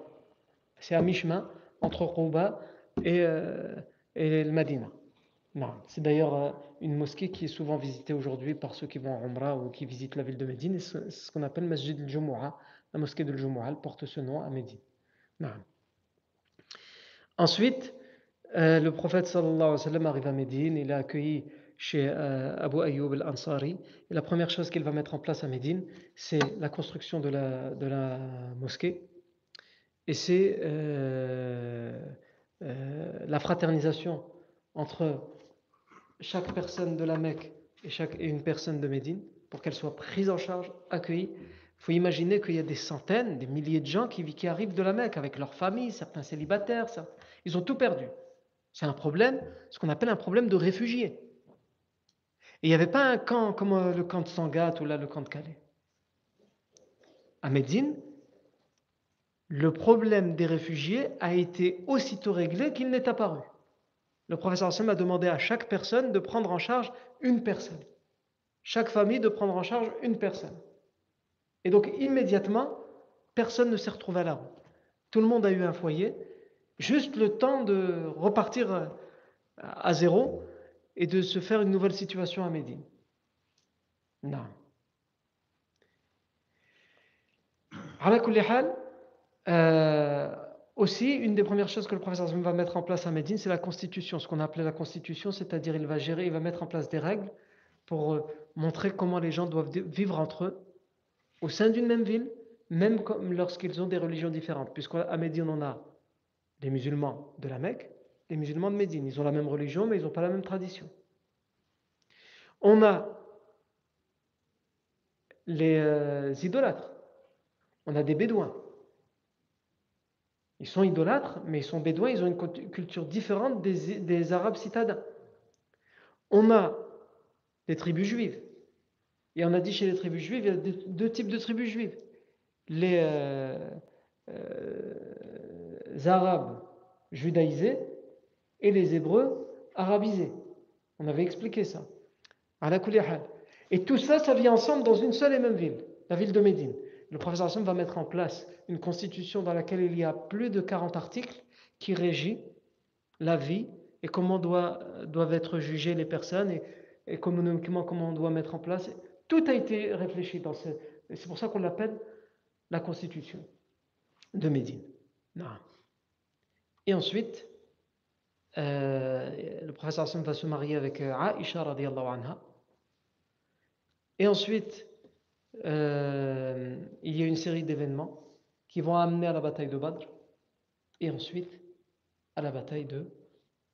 C'est 0.78 0.94
à 0.94 1.02
mi-chemin 1.02 1.48
entre 1.80 2.06
Quba 2.06 2.60
et, 3.04 3.20
euh, 3.20 3.76
et 4.16 4.44
le. 4.44 4.90
C'est 5.86 6.00
d'ailleurs 6.00 6.34
euh, 6.34 6.50
une 6.80 6.96
mosquée 6.96 7.30
qui 7.30 7.44
est 7.44 7.48
souvent 7.48 7.76
visitée 7.76 8.14
aujourd'hui 8.14 8.54
par 8.54 8.74
ceux 8.74 8.86
qui 8.86 8.98
vont 8.98 9.14
en 9.14 9.24
Umrah 9.24 9.56
ou 9.56 9.70
qui 9.70 9.86
visitent 9.86 10.16
la 10.16 10.22
ville 10.22 10.38
de 10.38 10.46
Médine. 10.46 10.80
C'est 10.80 11.10
ce 11.10 11.30
qu'on 11.30 11.42
appelle 11.42 11.64
Masjid 11.64 11.98
al-Jumu'ah 12.00 12.56
la 12.92 13.00
mosquée 13.00 13.24
de 13.24 13.36
Jumu'ah 13.36 13.72
porte 13.82 14.06
ce 14.06 14.20
nom 14.20 14.42
à 14.42 14.50
Médine. 14.50 14.78
Ensuite, 17.38 17.94
euh, 18.54 18.80
le 18.80 18.92
prophète 18.92 19.26
sallallahu 19.26 19.78
alayhi 19.84 20.04
wa 20.04 20.10
arrive 20.10 20.26
à 20.26 20.32
Médine, 20.32 20.76
il 20.76 20.90
est 20.90 20.94
accueilli 20.94 21.44
chez 21.78 22.08
euh, 22.08 22.54
Abu 22.58 22.82
Ayyub 22.82 23.12
al-Ansari. 23.14 23.76
Et 24.10 24.14
la 24.14 24.22
première 24.22 24.50
chose 24.50 24.70
qu'il 24.70 24.84
va 24.84 24.92
mettre 24.92 25.14
en 25.14 25.18
place 25.18 25.42
à 25.42 25.48
Médine, 25.48 25.84
c'est 26.14 26.38
la 26.60 26.68
construction 26.68 27.18
de 27.18 27.28
la, 27.28 27.70
de 27.70 27.86
la 27.86 28.18
mosquée. 28.60 29.08
Et 30.06 30.14
c'est 30.14 30.58
euh, 30.62 31.98
la 32.60 33.40
fraternisation 33.40 34.22
entre 34.74 35.20
chaque 36.20 36.52
personne 36.54 36.96
de 36.96 37.04
la 37.04 37.18
Mecque 37.18 37.52
et, 37.82 37.90
chaque, 37.90 38.14
et 38.20 38.26
une 38.26 38.42
personne 38.42 38.80
de 38.80 38.88
Médine 38.88 39.22
pour 39.50 39.62
qu'elle 39.62 39.74
soit 39.74 39.96
prise 39.96 40.30
en 40.30 40.36
charge, 40.36 40.72
accueillie 40.90 41.30
il 41.82 41.86
faut 41.86 41.92
imaginer 41.92 42.40
qu'il 42.40 42.54
y 42.54 42.60
a 42.60 42.62
des 42.62 42.76
centaines, 42.76 43.40
des 43.40 43.48
milliers 43.48 43.80
de 43.80 43.86
gens 43.86 44.06
qui, 44.06 44.46
arrivent 44.46 44.72
de 44.72 44.84
la 44.84 44.92
Mecque 44.92 45.16
avec 45.16 45.36
leur 45.36 45.52
famille, 45.52 45.90
certains 45.90 46.22
célibataires, 46.22 46.86
ils 47.44 47.58
ont 47.58 47.60
tout 47.60 47.74
perdu. 47.74 48.04
C'est 48.72 48.86
un 48.86 48.92
problème, 48.92 49.40
ce 49.68 49.80
qu'on 49.80 49.88
appelle 49.88 50.08
un 50.08 50.14
problème 50.14 50.48
de 50.48 50.54
réfugiés. 50.54 51.18
Et 52.62 52.68
il 52.68 52.68
n'y 52.68 52.74
avait 52.76 52.86
pas 52.86 53.02
un 53.02 53.18
camp 53.18 53.52
comme 53.52 53.72
euh, 53.72 53.92
le 53.92 54.04
camp 54.04 54.20
de 54.20 54.28
Sangatte 54.28 54.80
ou 54.80 54.84
là 54.84 54.96
le 54.96 55.08
camp 55.08 55.22
de 55.22 55.28
Calais. 55.28 55.58
À 57.42 57.50
Médine, 57.50 57.96
le 59.48 59.72
problème 59.72 60.36
des 60.36 60.46
réfugiés 60.46 61.08
a 61.18 61.34
été 61.34 61.82
aussitôt 61.88 62.32
réglé 62.32 62.72
qu'il 62.72 62.90
n'est 62.90 63.08
apparu. 63.08 63.40
Le 64.28 64.36
professeur 64.36 64.68
Hassan 64.68 64.88
a 64.88 64.94
demandé 64.94 65.26
à 65.26 65.38
chaque 65.38 65.68
personne 65.68 66.12
de 66.12 66.20
prendre 66.20 66.52
en 66.52 66.58
charge 66.58 66.92
une 67.20 67.42
personne. 67.42 67.82
Chaque 68.62 68.88
famille 68.88 69.18
de 69.18 69.28
prendre 69.28 69.56
en 69.56 69.64
charge 69.64 69.90
une 70.00 70.16
personne. 70.16 70.56
Et 71.64 71.70
donc 71.70 71.90
immédiatement, 71.98 72.78
personne 73.34 73.70
ne 73.70 73.76
s'est 73.76 73.90
retrouvé 73.90 74.20
à 74.20 74.24
la 74.24 74.34
rue. 74.34 74.48
Tout 75.10 75.20
le 75.20 75.26
monde 75.26 75.46
a 75.46 75.50
eu 75.50 75.62
un 75.62 75.72
foyer, 75.72 76.14
juste 76.78 77.16
le 77.16 77.36
temps 77.36 77.64
de 77.64 78.06
repartir 78.16 78.72
euh, 78.72 78.86
à 79.58 79.92
zéro 79.92 80.42
et 80.96 81.06
de 81.06 81.22
se 81.22 81.38
faire 81.38 81.60
une 81.62 81.70
nouvelle 81.70 81.92
situation 81.92 82.44
à 82.44 82.50
Médine. 82.50 82.82
Non. 84.22 84.44
Euh, 89.48 90.34
aussi, 90.76 91.14
une 91.14 91.34
des 91.34 91.44
premières 91.44 91.68
choses 91.68 91.86
que 91.86 91.94
le 91.94 92.00
professeur 92.00 92.26
va 92.26 92.52
mettre 92.52 92.76
en 92.76 92.82
place 92.82 93.06
à 93.06 93.10
Médine, 93.10 93.36
c'est 93.36 93.48
la 93.48 93.58
constitution, 93.58 94.18
ce 94.18 94.26
qu'on 94.26 94.40
a 94.40 94.44
appelé 94.44 94.64
la 94.64 94.72
constitution, 94.72 95.30
c'est-à-dire 95.30 95.76
il 95.76 95.86
va 95.86 95.98
gérer, 95.98 96.26
il 96.26 96.32
va 96.32 96.40
mettre 96.40 96.62
en 96.62 96.66
place 96.66 96.88
des 96.88 96.98
règles 96.98 97.30
pour 97.86 98.14
euh, 98.14 98.20
montrer 98.56 98.90
comment 98.90 99.18
les 99.18 99.32
gens 99.32 99.46
doivent 99.46 99.70
vivre 99.70 100.18
entre 100.18 100.44
eux 100.44 100.71
au 101.42 101.48
sein 101.48 101.68
d'une 101.68 101.86
même 101.86 102.04
ville, 102.04 102.30
même 102.70 103.02
lorsqu'ils 103.30 103.82
ont 103.82 103.86
des 103.86 103.98
religions 103.98 104.30
différentes. 104.30 104.72
Puisqu'à 104.72 105.16
Médine, 105.18 105.50
on 105.50 105.60
a 105.60 105.84
les 106.60 106.70
musulmans 106.70 107.34
de 107.38 107.48
la 107.48 107.58
Mecque, 107.58 107.90
les 108.30 108.36
musulmans 108.36 108.70
de 108.70 108.76
Médine. 108.76 109.04
Ils 109.06 109.20
ont 109.20 109.24
la 109.24 109.32
même 109.32 109.48
religion, 109.48 109.86
mais 109.86 109.98
ils 109.98 110.04
n'ont 110.04 110.10
pas 110.10 110.22
la 110.22 110.30
même 110.30 110.42
tradition. 110.42 110.88
On 112.60 112.82
a 112.82 113.18
les 115.46 115.78
euh, 115.78 116.32
idolâtres. 116.42 116.90
On 117.86 117.96
a 117.96 118.04
des 118.04 118.14
bédouins. 118.14 118.56
Ils 120.60 120.68
sont 120.68 120.84
idolâtres, 120.84 121.40
mais 121.44 121.58
ils 121.58 121.64
sont 121.64 121.80
bédouins, 121.80 122.10
ils 122.10 122.22
ont 122.22 122.28
une 122.28 122.70
culture 122.70 123.04
différente 123.04 123.62
des, 123.62 123.98
des 123.98 124.32
Arabes 124.32 124.54
citadins. 124.54 125.02
On 126.30 126.52
a 126.52 126.78
les 127.66 127.74
tribus 127.74 128.06
juives. 128.06 128.40
Et 129.36 129.44
on 129.44 129.52
a 129.54 129.60
dit 129.60 129.72
chez 129.72 129.90
les 129.90 129.94
tribus 129.94 130.22
juives, 130.22 130.44
il 130.44 130.48
y 130.48 130.50
a 130.50 130.56
deux, 130.86 131.10
types 131.10 131.28
de 131.28 131.38
tribus 131.38 131.70
juives. 131.70 131.96
Les 132.68 133.00
euh, 133.02 133.58
euh, 134.30 136.06
Arabes 136.06 136.62
judaïsés 137.10 137.78
et 138.60 138.70
les 138.70 138.94
Hébreux 138.94 139.48
arabisés. 139.74 140.32
On 140.98 141.08
avait 141.08 141.22
expliqué 141.22 141.64
ça. 141.64 141.86
Et 143.70 143.84
tout 143.84 143.98
ça, 143.98 144.18
ça 144.18 144.34
vient 144.34 144.52
ensemble 144.52 144.84
dans 144.84 144.94
une 144.94 145.12
seule 145.12 145.32
et 145.32 145.38
même 145.38 145.56
ville, 145.56 145.84
la 146.10 146.16
ville 146.16 146.32
de 146.32 146.40
Médine. 146.40 146.74
Le 147.10 147.18
professeur 147.18 147.46
Hassan 147.46 147.64
va 147.64 147.74
mettre 147.74 147.98
en 147.98 148.04
place 148.04 148.46
une 148.68 148.78
constitution 148.78 149.42
dans 149.42 149.52
laquelle 149.52 149.80
il 149.80 149.98
y 149.98 150.04
a 150.04 150.12
plus 150.12 150.48
de 150.48 150.60
40 150.60 150.96
articles 150.96 151.42
qui 151.78 151.94
régit 151.94 152.38
la 153.18 153.36
vie 153.36 153.66
et 154.02 154.08
comment 154.08 154.38
doivent 154.38 155.32
être 155.32 155.58
jugées 155.58 155.94
les 155.94 156.04
personnes 156.04 156.50
et, 156.50 156.62
et 157.06 157.18
comment 157.18 157.42
on 157.42 158.12
doit 158.12 158.30
mettre 158.30 158.54
en 158.54 158.58
place 158.58 158.90
tout 159.32 159.44
a 159.46 159.54
été 159.54 159.94
réfléchi 159.94 160.40
dans 160.40 160.52
ce. 160.52 160.68
C'est 161.08 161.26
pour 161.26 161.38
ça 161.38 161.48
qu'on 161.48 161.58
l'appelle 161.58 161.98
la 162.70 162.80
constitution 162.80 163.42
de 164.34 164.50
Médine. 164.50 164.82
Et 166.86 166.92
ensuite, 166.92 167.48
euh, 168.58 169.62
le 169.62 169.72
professeur 169.72 170.04
Hassan 170.04 170.22
va 170.22 170.34
se 170.34 170.46
marier 170.46 170.76
avec 170.76 171.00
euh, 171.00 171.14
Aisha 171.38 171.62
radiallahu 171.62 172.06
anha. 172.08 172.42
Et 174.18 174.26
ensuite, 174.26 174.86
euh, 175.64 176.76
il 177.02 177.16
y 177.16 177.22
a 177.22 177.26
une 177.26 177.36
série 177.36 177.62
d'événements 177.62 178.22
qui 178.68 178.82
vont 178.82 178.96
amener 178.96 179.28
à 179.28 179.32
la 179.32 179.40
bataille 179.40 179.68
de 179.68 179.78
Badr 179.78 180.06
et 181.00 181.10
ensuite 181.10 181.58
à 182.36 182.42
la 182.42 182.50
bataille 182.50 182.84
de 182.84 183.06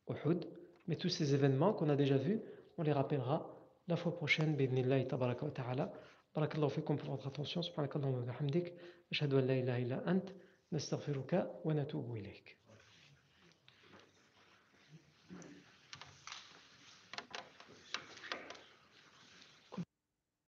Uhud. 0.08 0.44
Mais 0.86 0.94
tous 0.94 1.08
ces 1.08 1.34
événements 1.34 1.72
qu'on 1.72 1.88
a 1.88 1.96
déjà 1.96 2.16
vus, 2.16 2.40
on 2.76 2.84
les 2.84 2.92
rappellera 2.92 3.57
la 3.88 3.96
fois 3.96 4.12
prochaine 4.12 4.56
باذن 4.56 4.78
الله 4.78 5.02
تبارك 5.02 5.42
وتعالى 5.42 5.92
بارك 6.36 6.54
الله 6.54 6.68
فيكم 6.68 6.96
في 6.96 7.04
votre 7.04 7.28
attention. 7.28 7.60
سبحانك 7.60 7.96
اللهم 7.96 8.14
وبحمدك 8.14 8.74
أشهد 9.12 9.34
أن 9.34 9.46
لا 9.46 9.58
إله 9.58 9.76
إلا 9.82 10.10
أنت 10.10 10.28
نستغفرك 10.72 11.50
ونتوب 11.64 12.16
إليك 12.16 12.58